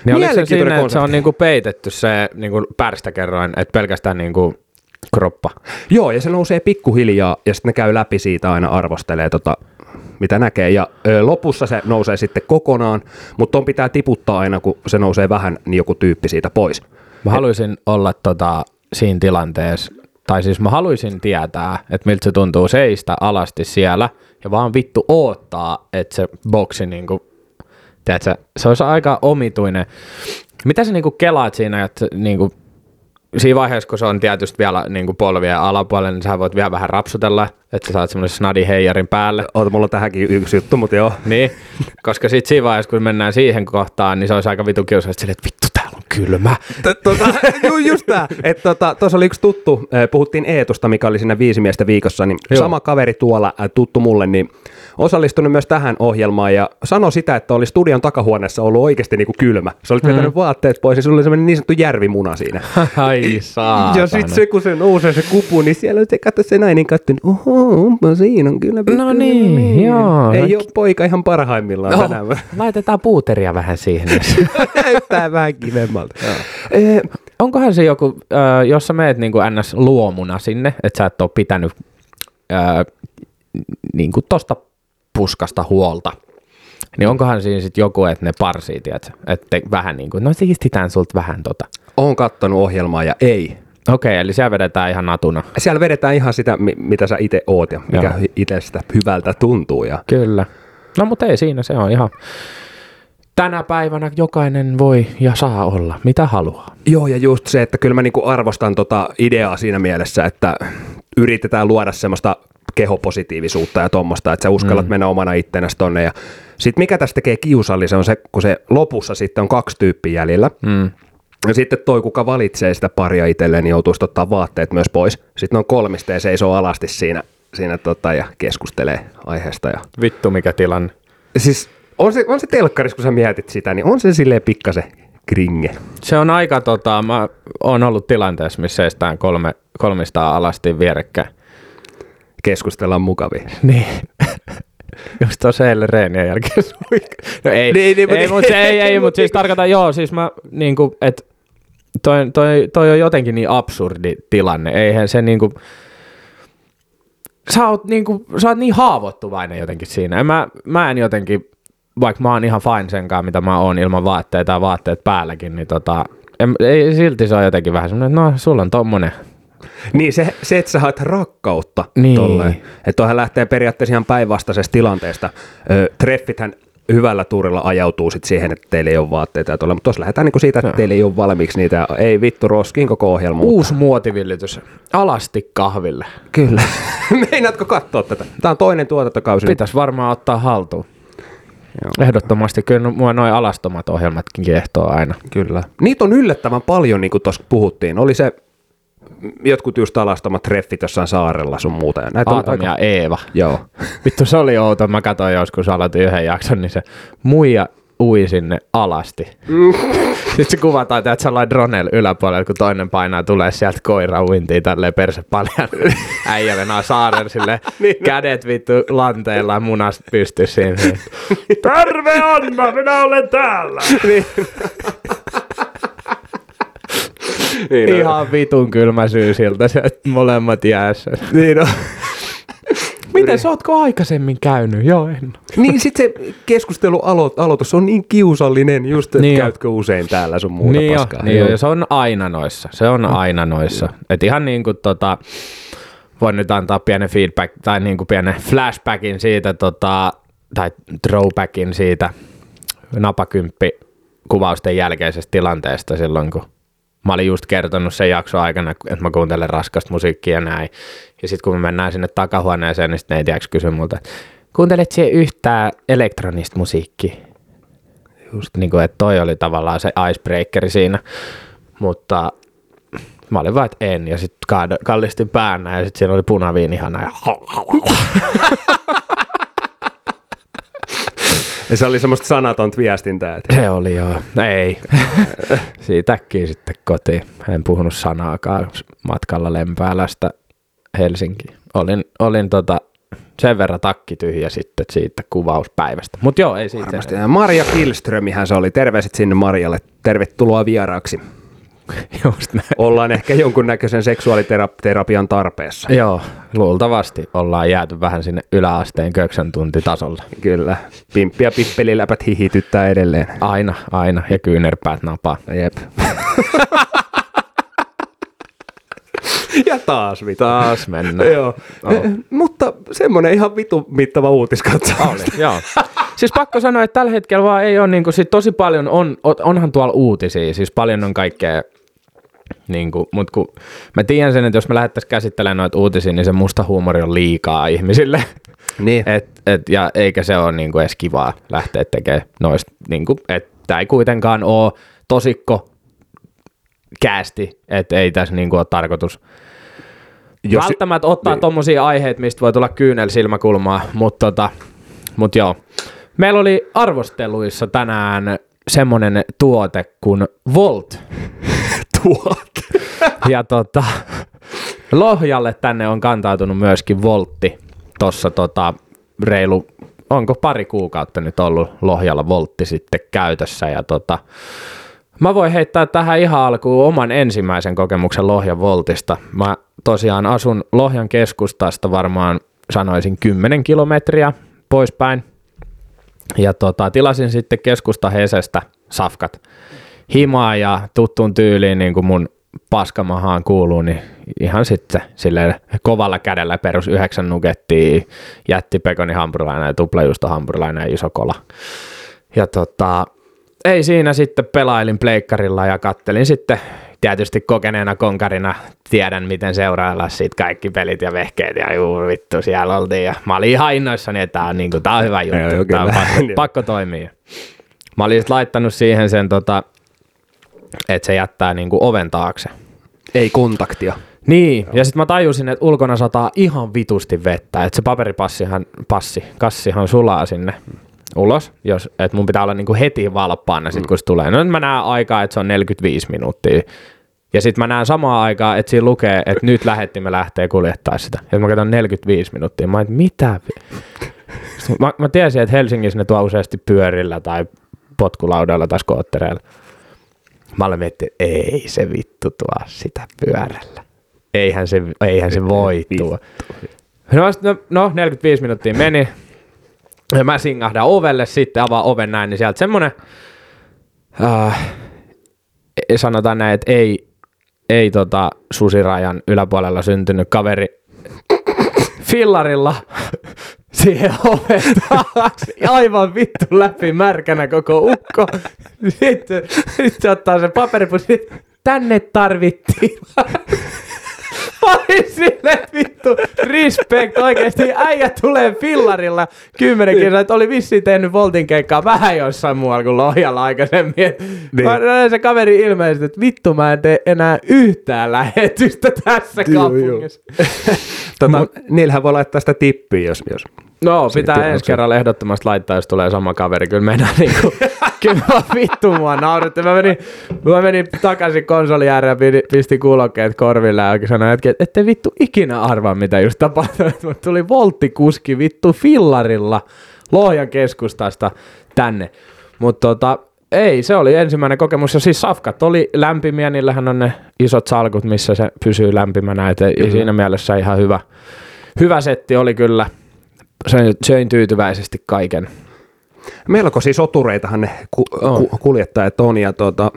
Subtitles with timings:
[0.05, 4.55] Niin oliko se siinä, että se on niinku peitetty se niinku pärstäkerroin, että pelkästään niinku
[5.15, 5.51] kroppa?
[5.91, 9.57] Joo, ja se nousee pikkuhiljaa, ja sitten ne käy läpi siitä aina arvostelee tota,
[10.21, 10.71] mitä näkee.
[10.71, 13.03] Ja ö, lopussa se nousee sitten kokonaan,
[13.39, 16.83] mutta on pitää tiputtaa aina, kun se nousee vähän, niin joku tyyppi siitä pois.
[17.25, 18.63] Mä haluaisin olla tota,
[18.93, 19.93] siinä tilanteessa,
[20.27, 24.09] tai siis mä haluaisin tietää, että miltä se tuntuu seistä alasti siellä,
[24.45, 27.27] ja vaan vittu oottaa, että se boksi niinku,
[28.05, 29.87] tiedätkö, se olisi aika omituinen.
[30.65, 32.55] Mitä sä niinku kelaat siinä, että niinku,
[33.37, 36.91] siinä vaiheessa, kun se on tietysti vielä niinku polvien alapuolella, niin sä voit vielä vähän
[36.91, 39.45] rapsutella, että sä saat semmoisen snadi heijarin päälle.
[39.55, 41.13] Oota, mulla on tähänkin yksi juttu, mutta joo.
[41.27, 41.51] Niin,
[42.03, 45.45] koska sitten siinä vaiheessa, kun mennään siihen kohtaan, niin se olisi aika vitu kiusallista että
[45.45, 45.67] vittu,
[46.17, 46.57] kylmä.
[46.83, 47.25] Tota,
[47.69, 51.61] ju, just tää, että tota, tuossa oli yksi tuttu, puhuttiin Eetusta, mikä oli siinä viisi
[51.61, 52.59] miestä viikossa, niin Joo.
[52.59, 54.49] sama kaveri tuolla, tuttu mulle, niin
[54.99, 59.71] osallistunut myös tähän ohjelmaan ja sanoi sitä, että oli studion takahuoneessa ollut oikeasti niinku kylmä.
[59.85, 62.61] Se oli vetänyt vaatteet pois ja sulla oli semmoinen niin sanottu järvimuna siinä.
[62.97, 63.99] Ai saatana.
[64.01, 67.13] Ja sitten se, kun se nousee se kupu, niin siellä se katso se nainen katso,
[67.13, 68.83] niin oho, onpa siinä on kyllä.
[68.97, 70.33] No niin, joo.
[70.33, 72.27] Ei ole poika ihan parhaimmillaan Oh, tänään.
[72.59, 74.09] laitetaan puuteria vähän siihen.
[74.85, 76.04] Näyttää vähän kivemmalta.
[76.71, 77.03] Eh,
[77.39, 79.75] Onkohan se joku, äh, jos sä meet niin kuin ns.
[79.75, 81.73] luomuna sinne, että sä et ole pitänyt
[82.53, 82.87] äh,
[83.95, 84.57] niin kuin tosta
[85.19, 86.13] puskasta huolta,
[86.99, 89.11] niin onkohan siinä sitten joku, että ne parsii, tiedätkö?
[89.27, 91.65] Että vähän niin kuin, no siistitään sulta vähän tota.
[91.97, 93.57] Oon kattonut ohjelmaa ja ei.
[93.89, 95.43] Okei, eli siellä vedetään ihan natuna.
[95.59, 99.85] Siellä vedetään ihan sitä, mi- mitä sä itse oot ja mikä itsestä hyvältä tuntuu.
[99.85, 100.47] Ja Kyllä.
[100.99, 102.11] No mutta ei siinä, se on ihan...
[103.37, 106.77] Tänä päivänä jokainen voi ja saa olla, mitä haluaa.
[106.87, 110.57] Joo, ja just se, että kyllä mä niinku arvostan tota ideaa siinä mielessä, että
[111.17, 112.37] yritetään luoda semmoista
[112.75, 114.91] kehopositiivisuutta ja tuommoista, että sä uskallat mm.
[114.91, 116.03] mennä omana ittenäsi tonne.
[116.03, 116.13] Ja
[116.59, 120.51] sitten mikä tästä tekee kiusallisen on se, kun se lopussa sitten on kaksi tyyppiä jäljellä.
[120.63, 120.91] Mm.
[121.49, 125.19] Ja sitten toi, kuka valitsee sitä paria itselleen, niin joutuisi ottaa vaatteet myös pois.
[125.37, 127.23] Sitten on kolmista ja seisoo alasti siinä,
[127.55, 129.69] siinä tota, ja keskustelee aiheesta.
[129.69, 129.81] Ja...
[130.01, 130.93] Vittu mikä tilanne.
[131.37, 134.85] Siis on se, on se telkkaris, kun sä mietit sitä, niin on se silleen pikkasen
[135.27, 135.71] kringe.
[136.03, 137.29] Se on aika, tota, mä
[137.63, 141.29] oon ollut tilanteessa, missä seistään kolme, kolmista alasti vierekkäin.
[142.45, 143.49] Keskustellaan mukavia.
[143.63, 143.87] Niin.
[145.21, 146.65] Just tuossa eilen reenien jälkeen
[147.45, 150.97] No ei, Niin, niin, ei, mutta- ei, ei, mutta siis tarkoitan, joo, siis mä niinku,
[151.01, 151.23] että
[152.03, 154.71] toi, toi, toi on jotenkin niin absurdi tilanne.
[154.71, 155.53] Eihän se niinku,
[157.51, 160.25] sä oot, niinku, sä oot niin haavoittuvainen jotenkin siinä.
[160.25, 161.51] Mä, mä en jotenkin,
[162.01, 165.67] vaikka mä oon ihan fine senkaan, mitä mä oon ilman vaatteita ja vaatteet päälläkin, niin
[165.67, 166.05] tota,
[166.41, 169.13] en, ei, silti se on jotenkin vähän semmoinen, että no sulla on tommonen.
[169.93, 172.17] Niin se, se että sä haet rakkautta Niin.
[172.17, 172.51] tolleen.
[172.79, 175.31] Että toihan lähtee periaatteessa ihan päinvastaisesta tilanteesta.
[175.71, 176.53] Ö, treffithän
[176.93, 180.25] hyvällä tuurilla ajautuu sit siihen, että teillä ei ole vaatteita ja tuolla, mutta tuossa lähdetään
[180.25, 181.87] niinku siitä, että teillä ei ole valmiiksi niitä.
[181.99, 183.37] Ei vittu roskiin koko ohjelma.
[183.39, 184.61] mutta- Uusi muotivillitys.
[184.93, 186.07] Alasti kahville.
[186.33, 186.63] Kyllä.
[187.31, 188.25] Meinaatko katsoa tätä?
[188.43, 189.47] Tämä on toinen tuotantokausi.
[189.47, 190.85] Pitäisi varmaan ottaa haltuun.
[192.01, 192.63] Ehdottomasti.
[192.63, 195.15] Kyllä mua noin alastomat ohjelmatkin kiehtoo aina.
[195.33, 195.63] Kyllä.
[195.81, 197.99] Niitä on yllättävän paljon, niin kuin tuossa puhuttiin.
[197.99, 198.33] Oli se
[199.45, 202.01] jotkut just alastomat treffit jossain saarella sun muuta.
[202.01, 203.19] Ja näitä on Aatam aika- ja Eeva.
[203.35, 203.61] Joo.
[204.05, 204.89] Vittu se oli outo.
[204.89, 206.83] Mä katsoin joskus aloitin yhden jakson, niin se
[207.23, 207.69] muija
[208.01, 209.25] ui sinne alasti.
[210.27, 214.95] Sitten se kuvataan, että sellainen dronel yläpuolella, kun toinen painaa, tulee sieltä koira uintiin tälleen
[214.95, 215.69] perse paljon.
[216.29, 217.61] Äijä venää saaren sille
[218.05, 220.77] kädet vittu lanteilla ja munast pysty siinä.
[221.63, 223.81] Terve Anna, minä olen täällä.
[227.71, 227.99] Niin on.
[227.99, 231.11] Ihan vitun kylmä syy siltä, se, että molemmat jäässä.
[231.33, 231.69] Niin on.
[233.15, 234.85] Miten sä ootko aikaisemmin käynyt?
[234.85, 235.33] Joo, en.
[235.57, 236.15] Niin sit se
[236.47, 239.45] keskustelu alo- aloitus on niin kiusallinen, just että Niin niin jo.
[239.45, 241.23] käytkö usein täällä sun muuta Niin, jo, paskaa.
[241.23, 242.69] niin jo, ja se on aina noissa.
[242.73, 243.89] Se on aina noissa.
[244.11, 245.19] Et ihan niin kuin tota,
[246.21, 250.13] voin nyt antaa pienen feedback tai niin kuin pienen flashbackin siitä, tota,
[250.55, 250.71] tai
[251.03, 252.11] throwbackin siitä
[252.97, 253.71] napakymppi
[254.29, 256.43] kuvausten jälkeisestä tilanteesta silloin, kun
[257.05, 260.69] mä olin just kertonut sen jakson aikana, että mä kuuntelen raskasta musiikkia ja näin.
[261.23, 264.11] Ja sitten kun me mennään sinne takahuoneeseen, niin sitten neiti kysyi multa, että
[264.57, 267.15] kuuntelet siihen yhtään elektronista musiikkia?
[268.33, 270.99] Just niin kuin, että toi oli tavallaan se icebreakeri siinä,
[271.81, 272.33] mutta
[273.31, 277.03] mä olin vaan, että en, ja sitten kallistin päänä, ja sitten siinä oli punaviin ihana,
[277.03, 277.37] ja Ja
[281.75, 283.37] se oli semmoista sanatonta viestintää.
[283.37, 284.15] Että se oli joo,
[284.49, 284.79] ei,
[285.81, 288.71] siitä äkkiä sitten kotiin, en puhunut sanaakaan
[289.09, 290.31] matkalla Lempäälästä
[290.99, 292.81] Helsinkiin, olin, olin tota,
[293.41, 297.15] sen verran takki tyhjä sitten siitä kuvauspäivästä, mutta joo, ei siitä varmasti.
[297.15, 298.71] Ja Marja Kilströmihän se oli.
[298.71, 299.79] Terveiset sinne Marjalle.
[300.03, 301.21] Tervetuloa vieraaksi.
[302.25, 302.67] Just näin.
[302.79, 305.93] Ollaan ehkä jonkunnäköisen seksuaaliterapian tarpeessa.
[305.93, 306.21] Joo,
[306.55, 310.23] luultavasti ollaan jääty vähän sinne yläasteen köksän tuntitasolle.
[310.41, 310.77] Kyllä.
[311.15, 313.27] Pimppi ja pippeliläpät hihityttää edelleen.
[313.41, 315.37] Aina, aina, ja kyynärpäät napaa.
[315.55, 315.73] Jep.
[319.67, 320.39] ja taas mitä.
[320.39, 321.33] Taas mennään.
[321.33, 321.55] Joo.
[321.91, 325.01] Eh, Mutta semmoinen ihan vitu mittava uutiskatsaus.
[325.11, 325.55] Oli, joo.
[326.17, 329.17] Siis pakko sanoa, että tällä hetkellä vaan ei ole, niin kuin, sit tosi paljon on,
[329.23, 331.63] onhan tuolla uutisia, siis paljon on kaikkea,
[332.69, 333.49] niin kuin, mutta kun
[333.97, 337.15] mä tiedän sen, että jos me lähdettäisiin käsittelemään noita uutisia, niin se musta huumori on
[337.15, 338.25] liikaa ihmisille.
[338.79, 339.09] Niin.
[339.17, 343.19] Et, et, ja eikä se ole niin kuin edes kivaa lähteä tekemään noista, niin kuin,
[343.29, 344.73] että ei kuitenkaan ole
[345.09, 345.69] tosikko
[347.03, 349.21] käästi, että ei tässä niin kuin ole tarkoitus
[350.45, 350.65] jos...
[350.65, 351.41] välttämättä ottaa niin.
[351.41, 354.51] tommosia aiheita, mistä voi tulla kyynel silmäkulmaa, mutta tota,
[355.17, 355.57] mut joo.
[356.17, 360.99] Meillä oli arvosteluissa tänään semmonen tuote kuin Volt.
[362.05, 362.81] Tuot.
[363.29, 363.85] ja tota,
[364.93, 367.59] Lohjalle tänne on kantautunut myöskin Voltti.
[367.99, 368.75] Tossa tota,
[369.23, 369.67] reilu,
[370.11, 373.69] onko pari kuukautta nyt ollut Lohjalla Voltti sitten käytössä.
[373.69, 374.19] Ja tota,
[375.21, 379.17] mä voin heittää tähän ihan alkuun oman ensimmäisen kokemuksen Lohjan Voltista.
[379.33, 382.41] Mä tosiaan asun Lohjan keskustasta varmaan
[382.71, 384.33] sanoisin 10 kilometriä
[384.69, 385.25] poispäin.
[386.39, 389.41] Ja tota, tilasin sitten keskusta Hesestä safkat
[390.15, 392.29] himaa ja tuttuun tyyliin niin kuin mun
[392.71, 394.01] paskamahaan kuuluu, niin
[394.41, 398.01] ihan sitten silleen kovalla kädellä perus yhdeksän nugettia,
[398.49, 401.35] jätti pekoni hampurilainen ja tuplajuusto hampurilainen ja iso kola.
[402.37, 403.05] Ja tota,
[403.65, 406.61] ei siinä sitten pelailin pleikkarilla ja kattelin sitten
[407.01, 408.55] tietysti kokeneena konkarina
[408.91, 413.05] tiedän, miten seurailla siitä kaikki pelit ja vehkeet ja juu vittu siellä oltiin.
[413.05, 415.65] Ja mä olin ihan innoissani, että tää on, niin kuin, tää on hyvä juttu, Joo,
[415.65, 417.11] tää on pakko, pakko toimia.
[417.97, 419.63] Mä olin laittanut siihen sen, tota,
[420.89, 422.49] että se jättää niin kuin oven taakse.
[423.15, 423.95] Ei kontaktia.
[424.27, 429.25] Niin, ja sitten mä tajusin, että ulkona sataa ihan vitusti vettä, että se paperipassihan, passi,
[429.39, 430.55] kassihan sulaa sinne
[431.17, 434.31] ulos, jos, että mun pitää olla niinku heti valppaana sit, kun se tulee.
[434.31, 436.61] No nyt mä näen aikaa, että se on 45 minuuttia.
[437.33, 441.19] Ja sitten mä näen samaan aikaan, että siinä lukee, että nyt lähettimme lähtee kuljettaa sitä.
[441.33, 442.69] Ja mä katson 45 minuuttia.
[442.69, 443.41] Mä että mitä?
[444.81, 447.47] Mä, mä tiesin, että Helsingissä ne tuo useasti pyörillä tai
[447.97, 449.41] potkulaudalla tai skoottereilla.
[450.59, 453.85] Mä olen miettinyt, että ei se vittu tuo sitä pyörällä.
[454.35, 456.19] Eihän se, eihän se voi tuo.
[457.13, 459.09] No, no, no, 45 minuuttia meni.
[460.13, 462.93] Ja mä singahdan ovelle sitten, avaan oven näin, niin sieltä semmonen,
[464.25, 464.75] äh,
[465.97, 467.09] sanotaan näin, että ei,
[467.69, 470.67] ei tota susirajan yläpuolella syntynyt kaveri
[472.03, 472.75] fillarilla
[473.85, 475.55] siihen oven taakse.
[475.69, 478.27] Aivan vittu läpi märkänä koko ukko.
[478.89, 481.29] Sitten, sitten se ottaa sen paperipussi.
[481.65, 482.99] Tänne tarvittiin.
[485.15, 486.09] Silleen, että vittu,
[486.43, 487.73] respect oikeesti.
[487.77, 492.97] Äijä tulee fillarilla kymmenen kilsaa, että oli vissiin tehnyt Voltin keikkaa vähän jossain muualla kuin
[492.97, 493.95] Lohjalla aikaisemmin.
[494.53, 494.65] Niin.
[494.65, 500.21] Mä näin se kaveri ilmeisesti, että vittu mä en tee enää yhtään lähetystä tässä kaupungissa.
[501.19, 503.45] Tota, Mut, niillähän voi laittaa sitä tippiä, jos, jos
[503.85, 504.67] No, pitää ensi on.
[504.67, 506.67] kerralla ehdottomasti laittaa, jos tulee sama kaveri.
[506.67, 507.55] Kyllä mennään niinku,
[508.01, 509.63] kyllä vittu mua nauratti.
[509.63, 509.99] Mä menin,
[510.45, 515.13] mä menin takaisin konsolin ääreen ja pistin kuulokkeet korville ja oikein sanoin, että ette vittu
[515.21, 516.91] ikinä arvaa, mitä just tapahtui.
[517.03, 519.61] Mut tuli volttikuski vittu fillarilla
[520.13, 521.31] Lohjan keskustasta
[521.75, 522.11] tänne.
[522.59, 523.19] Mutta tota,
[523.53, 524.95] ei, se oli ensimmäinen kokemus.
[524.95, 529.51] Ja siis safkat oli lämpimiä, niillähän on ne isot salkut, missä se pysyy lämpimänä.
[529.51, 529.59] Et
[529.93, 531.01] siinä mielessä ihan hyvä,
[531.81, 532.87] hyvä setti oli kyllä.
[533.67, 535.49] Söin, söin tyytyväisesti kaiken.
[536.49, 538.49] Melkoisia sotureitahan ne ku, On.
[538.49, 539.37] ku, kuljettajat on.
[539.39, 539.91] Ja tuota,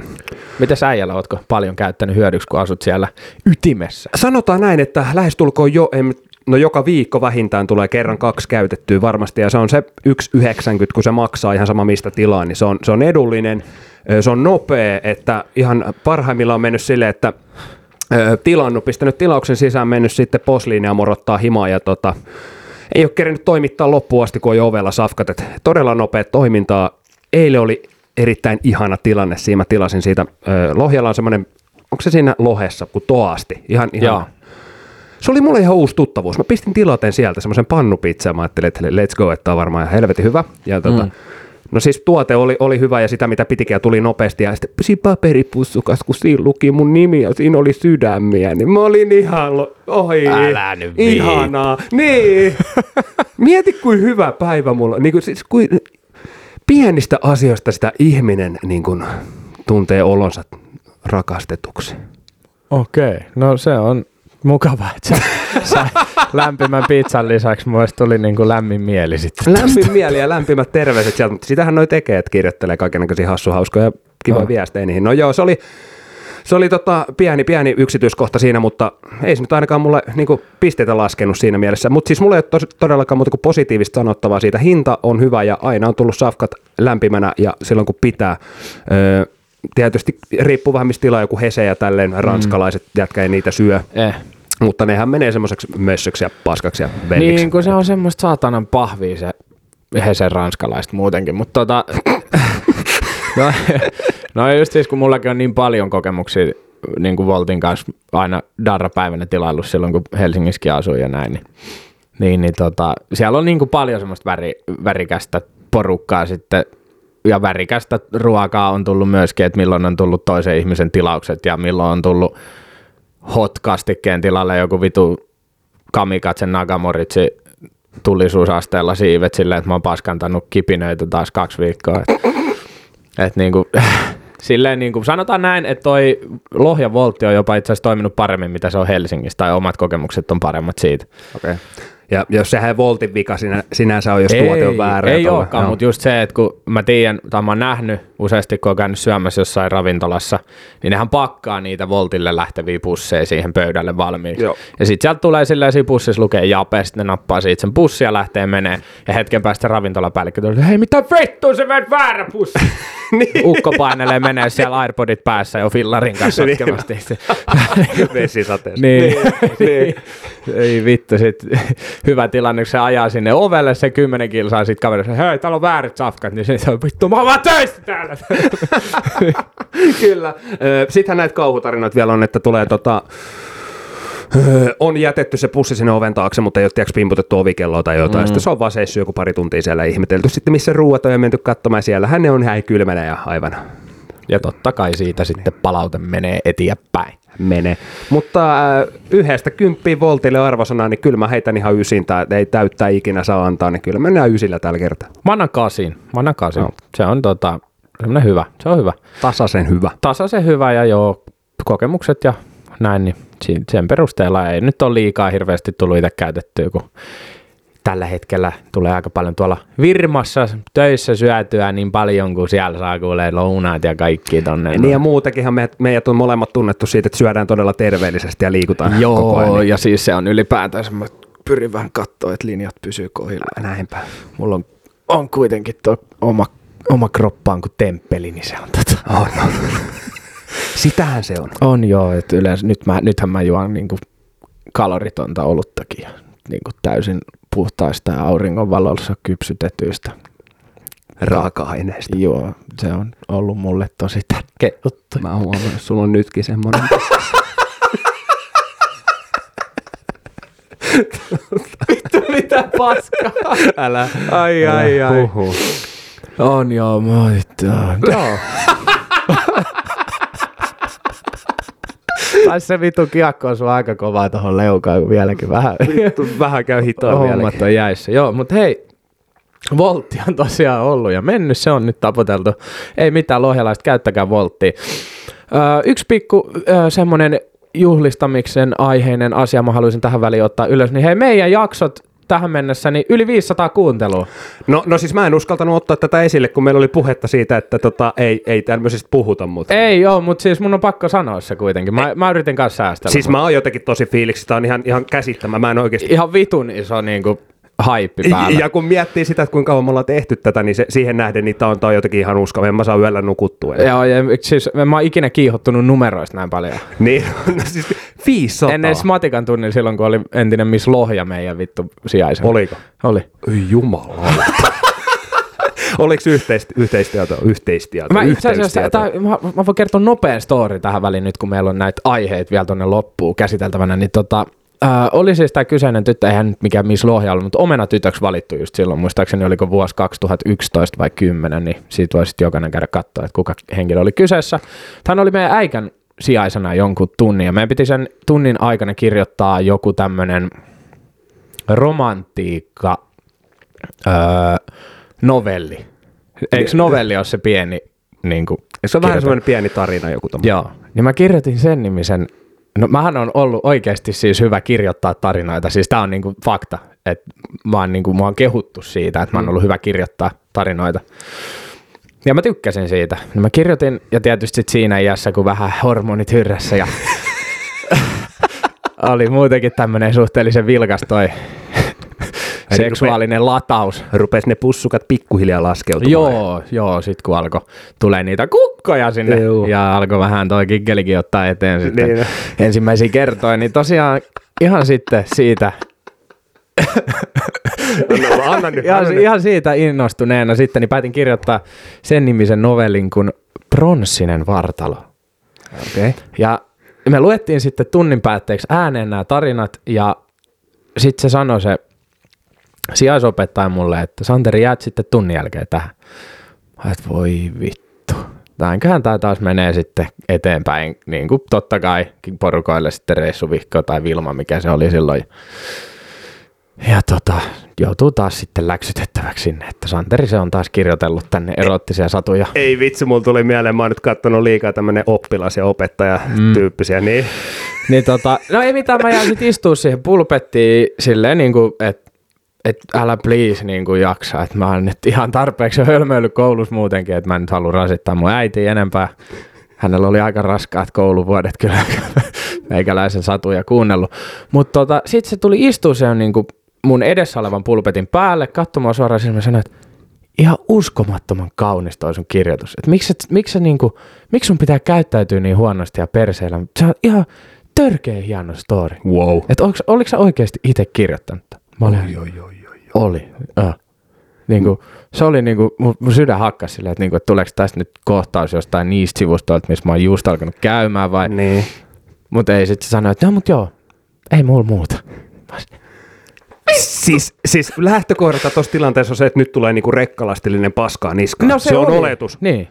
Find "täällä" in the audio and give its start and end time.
175.40-175.56, 177.82-178.18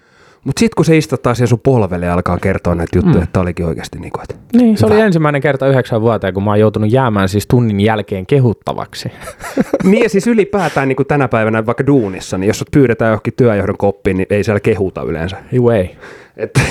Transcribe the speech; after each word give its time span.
Mutta 0.47 0.61
sitten 0.61 0.77
kun 0.77 0.85
se 0.85 0.97
istuttaa 0.97 1.35
siihen 1.35 1.49
sun 1.49 1.61
polvelle 1.61 2.07
ja 2.07 2.15
alkaa 2.15 2.39
kertoa 2.39 2.75
näitä 2.75 2.99
juttuja, 2.99 3.17
mm. 3.17 3.23
että 3.23 3.41
olikin 3.41 3.67
oikeasti 3.67 3.99
niinku, 3.99 4.21
että 4.23 4.35
Niin, 4.57 4.77
se 4.77 4.87
oli 4.87 5.01
ensimmäinen 5.01 5.41
kerta 5.41 5.69
yhdeksän 5.69 6.01
vuoteen, 6.01 6.35
kun 6.35 6.43
mä 6.43 6.51
oon 6.51 6.61
joutunut 6.61 6.93
jäämään 6.93 7.29
siis 7.29 7.47
tunnin 7.47 7.81
jälkeen 7.81 8.27
kehuttavaksi. 8.27 9.13
Niin 9.85 10.03
ja 10.03 10.09
siis 10.09 10.27
ylipäätään 10.27 10.89
niin 10.89 10.97
kuin 10.97 11.07
tänä 11.07 11.29
päivänä 11.29 11.67
vaikka 11.67 11.87
duunissa, 11.87 12.39
niin 12.39 12.49
jos 12.49 12.59
sut 12.59 12.71
pyydetään 12.71 13.09
johonkin 13.09 13.33
työjohdon 13.37 13.77
koppiin, 13.79 14.17
niin 14.17 14.27
ei 14.31 14.45
siellä 14.45 14.61
kehuta 14.61 15.03
yleensä. 15.03 15.37
Ei. 15.77 15.97
Että, 16.37 16.61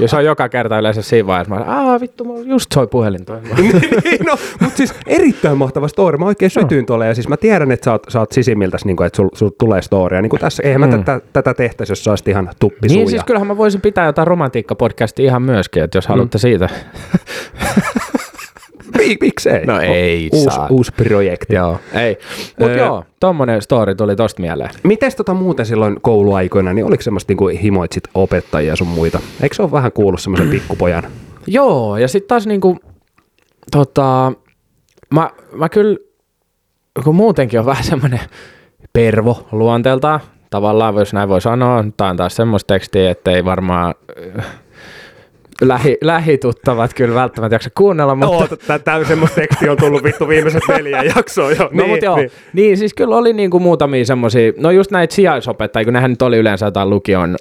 Ja 0.00 0.08
se 0.08 0.16
on 0.16 0.24
joka 0.24 0.48
kerta 0.48 0.78
yleensä 0.78 1.02
siinä 1.02 1.26
vaiheessa, 1.26 1.54
mä 1.54 1.60
oon, 1.60 1.68
aa 1.68 2.00
vittu, 2.00 2.24
mulla 2.24 2.40
just 2.44 2.72
soi 2.74 2.86
puhelin 2.86 3.24
toi. 3.24 3.40
niin, 4.04 4.26
no, 4.26 4.36
mutta 4.60 4.76
siis 4.76 4.94
erittäin 5.06 5.58
mahtava 5.58 5.88
story. 5.88 6.18
Mä 6.18 6.24
oikein 6.26 6.50
sytyin 6.50 6.86
tuolle 6.86 7.06
ja 7.06 7.14
siis 7.14 7.28
mä 7.28 7.36
tiedän, 7.36 7.72
että 7.72 7.84
sä 7.84 7.92
oot, 7.92 8.02
sä 8.08 8.20
oot 8.20 8.32
sisimmiltäs, 8.32 8.84
niin 8.84 8.96
kuin, 8.96 9.06
että 9.06 9.16
sul, 9.16 9.28
sul 9.34 9.50
tulee 9.58 9.82
storia. 9.82 10.22
Niin 10.22 10.30
kuin 10.30 10.40
tässä, 10.40 10.62
eihän 10.62 10.80
mä 10.80 10.86
Mm. 10.86 11.04
tätä, 11.04 11.20
tätä 11.32 11.54
tehtäisi, 11.54 11.92
jos 11.92 12.04
sä 12.04 12.10
olisit 12.10 12.28
ihan 12.28 12.50
tuppisuja. 12.60 12.98
Niin 12.98 13.10
siis 13.10 13.24
kyllähän 13.24 13.46
mä 13.46 13.56
voisin 13.56 13.80
pitää 13.80 14.06
jotain 14.06 14.28
romantiikka-podcastia 14.28 15.22
ihan 15.24 15.42
myöskin, 15.42 15.82
että 15.82 15.98
jos 15.98 16.06
haluatte 16.06 16.38
siitä. 16.38 16.68
Mi- 18.98 19.16
Miksei? 19.20 19.66
No 19.66 19.80
ei 19.80 20.28
uusi, 20.32 20.44
saa. 20.54 20.66
uusi 20.70 20.92
projekti. 20.96 21.54
joo, 21.54 21.78
ei. 21.92 22.18
Mut 22.60 22.68
Öö, 22.70 22.76
joo, 22.78 23.04
tommonen 23.20 23.62
story 23.62 23.94
tuli 23.94 24.16
tosta 24.16 24.40
mieleen. 24.40 24.70
Mites 24.82 25.16
tota 25.16 25.34
muuten 25.34 25.66
silloin 25.66 26.00
kouluaikoina, 26.00 26.72
niin 26.72 26.84
oliko 26.84 27.02
semmoista 27.02 27.32
niin 27.38 27.58
himoitsit 27.60 28.04
opettajia 28.14 28.76
sun 28.76 28.88
muita? 28.88 29.20
Eikö 29.42 29.54
se 29.54 29.62
ole 29.62 29.72
vähän 29.72 29.92
kuullut 29.92 30.20
semmoisen 30.20 30.50
pikkupojan? 30.56 31.02
Joo, 31.46 31.96
ja 31.96 32.08
sitten 32.08 32.28
taas 32.28 32.46
niinku, 32.46 32.78
tota, 33.70 34.32
mä, 35.14 35.30
mä 35.52 35.68
kyllä, 35.68 35.96
kun 37.04 37.14
muutenkin 37.14 37.60
on 37.60 37.66
vähän 37.66 37.84
semmoinen 37.84 38.20
pervo 38.92 39.46
luonteeltaan, 39.52 40.20
tavallaan 40.50 40.94
jos 40.94 41.12
näin 41.12 41.28
voi 41.28 41.40
sanoa, 41.40 41.84
tämä 41.96 42.10
on 42.10 42.16
taas 42.16 42.36
semmoista 42.36 42.74
tekstiä, 42.74 43.10
että 43.10 43.30
ei 43.30 43.44
varmaan 43.44 43.94
lähi, 45.60 45.98
lähituttavat 46.00 46.94
kyllä 46.94 47.14
välttämättä 47.14 47.54
jaksa 47.54 47.70
kuunnella, 47.74 48.14
mutta... 48.14 48.48
Mutta... 48.50 48.78
Tämä 48.78 49.04
semmoista 49.04 49.34
tekstiä 49.34 49.72
on 49.72 49.76
tullut 49.76 50.04
vittu 50.04 50.28
viimeiset 50.28 50.62
neljä 50.68 51.02
jaksoa 51.16 51.50
jo. 51.50 51.68
No 51.72 51.84
niin, 51.84 51.98
joo. 52.02 52.16
Niin. 52.16 52.30
niin 52.52 52.76
siis 52.76 52.94
kyllä 52.94 53.16
oli 53.16 53.32
niinku 53.32 53.60
muutamia 53.60 54.04
semmoisia, 54.04 54.52
no 54.56 54.70
just 54.70 54.90
näitä 54.90 55.14
sijaisopettajia, 55.14 55.84
kun 55.84 55.94
nehän 55.94 56.10
nyt 56.10 56.22
oli 56.22 56.36
yleensä 56.36 56.66
jotain 56.66 56.90
lukion 56.90 57.36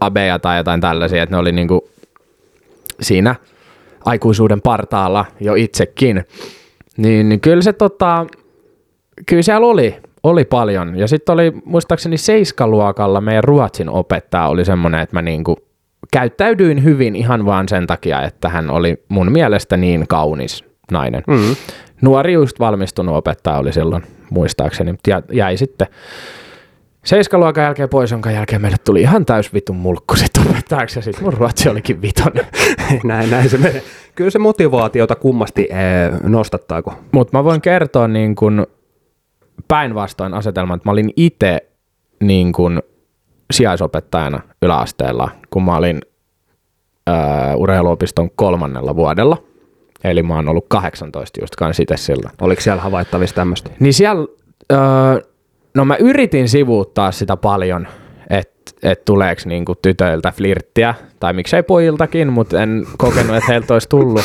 abeja 0.00 0.38
tai 0.38 0.56
jotain 0.56 0.80
tällaisia, 0.80 1.22
että 1.22 1.34
ne 1.34 1.40
oli 1.40 1.52
niinku 1.52 1.88
siinä 3.00 3.34
aikuisuuden 4.04 4.60
partaalla 4.60 5.24
jo 5.40 5.54
itsekin. 5.54 6.24
Niin, 6.96 7.28
niin 7.28 7.40
kyllä 7.40 7.62
se 7.62 7.72
tota, 7.72 8.26
kyllä 9.26 9.42
siellä 9.42 9.66
oli, 9.66 9.96
oli 10.22 10.44
paljon. 10.44 10.98
Ja 10.98 11.08
sitten 11.08 11.32
oli 11.32 11.52
muistaakseni 11.64 12.16
seiskaluokalla 12.16 13.20
meidän 13.20 13.44
ruotsin 13.44 13.88
opettaja 13.88 14.46
oli 14.46 14.64
semmoinen, 14.64 15.00
että 15.00 15.16
mä 15.16 15.22
niinku 15.22 15.67
käyttäydyin 16.12 16.84
hyvin 16.84 17.16
ihan 17.16 17.46
vaan 17.46 17.68
sen 17.68 17.86
takia, 17.86 18.22
että 18.22 18.48
hän 18.48 18.70
oli 18.70 19.04
mun 19.08 19.32
mielestä 19.32 19.76
niin 19.76 20.04
kaunis 20.08 20.64
nainen. 20.92 21.22
Mm. 21.26 21.56
nuori 22.02 22.32
just 22.32 22.60
valmistunut 22.60 23.16
opettaja 23.16 23.58
oli 23.58 23.72
silloin 23.72 24.02
muistaakseni, 24.30 24.94
ja 25.06 25.22
jäi 25.32 25.56
sitten 25.56 25.86
seiskaluokan 27.04 27.64
jälkeen 27.64 27.88
pois, 27.88 28.10
jonka 28.10 28.30
jälkeen 28.30 28.62
meille 28.62 28.76
tuli 28.84 29.00
ihan 29.00 29.26
täys 29.26 29.54
vitun 29.54 29.76
mulkku 29.76 30.16
sitten 30.16 30.48
opettajaksi, 30.50 30.98
ja 30.98 31.02
sitten 31.02 31.24
mun 31.24 31.32
ruotsi 31.32 31.68
olikin 31.68 32.02
vitonen. 32.02 32.46
näin, 33.04 33.30
näin 33.30 33.50
se 33.50 33.58
menee. 33.58 33.82
Kyllä 34.14 34.30
se 34.30 34.38
motivaatiota 34.38 35.14
kummasti 35.14 35.68
ee, 35.70 36.10
nostattaako. 36.22 36.94
Mutta 37.12 37.38
mä 37.38 37.44
voin 37.44 37.60
kertoa 37.60 38.08
niin 38.08 38.34
kuin 38.34 38.66
päinvastoin 39.68 40.34
asetelman, 40.34 40.76
että 40.76 40.88
mä 40.88 40.92
olin 40.92 41.12
itse 41.16 41.58
niin 42.20 42.52
kuin 42.52 42.82
sijaisopettajana 43.52 44.40
yläasteella, 44.62 45.30
kun 45.50 45.64
mä 45.64 45.76
olin 45.76 46.00
ö, 47.08 47.12
urheiluopiston 47.56 48.30
kolmannella 48.30 48.96
vuodella. 48.96 49.36
Eli 50.04 50.22
mä 50.22 50.34
oon 50.36 50.48
ollut 50.48 50.66
18 50.68 51.40
just 51.40 51.56
kanssa 51.56 51.82
itse 51.82 51.96
silloin. 51.96 52.34
Oliko 52.40 52.60
siellä 52.60 52.82
havaittavissa 52.82 53.34
tämmöistä? 53.36 53.70
Niin 53.80 53.94
siellä, 53.94 54.26
öö, 54.72 54.78
no 55.74 55.84
mä 55.84 55.96
yritin 55.96 56.48
sivuuttaa 56.48 57.12
sitä 57.12 57.36
paljon, 57.36 57.88
että 58.30 58.58
et 58.82 59.04
tuleeko 59.04 59.42
niinku 59.44 59.74
tytöiltä 59.74 60.32
flirttiä, 60.36 60.94
tai 61.20 61.32
miksei 61.32 61.62
pojiltakin, 61.62 62.32
mutta 62.32 62.62
en 62.62 62.86
kokenut, 62.98 63.36
että 63.36 63.52
heiltä 63.52 63.72
olisi 63.74 63.88
tullut. 63.88 64.24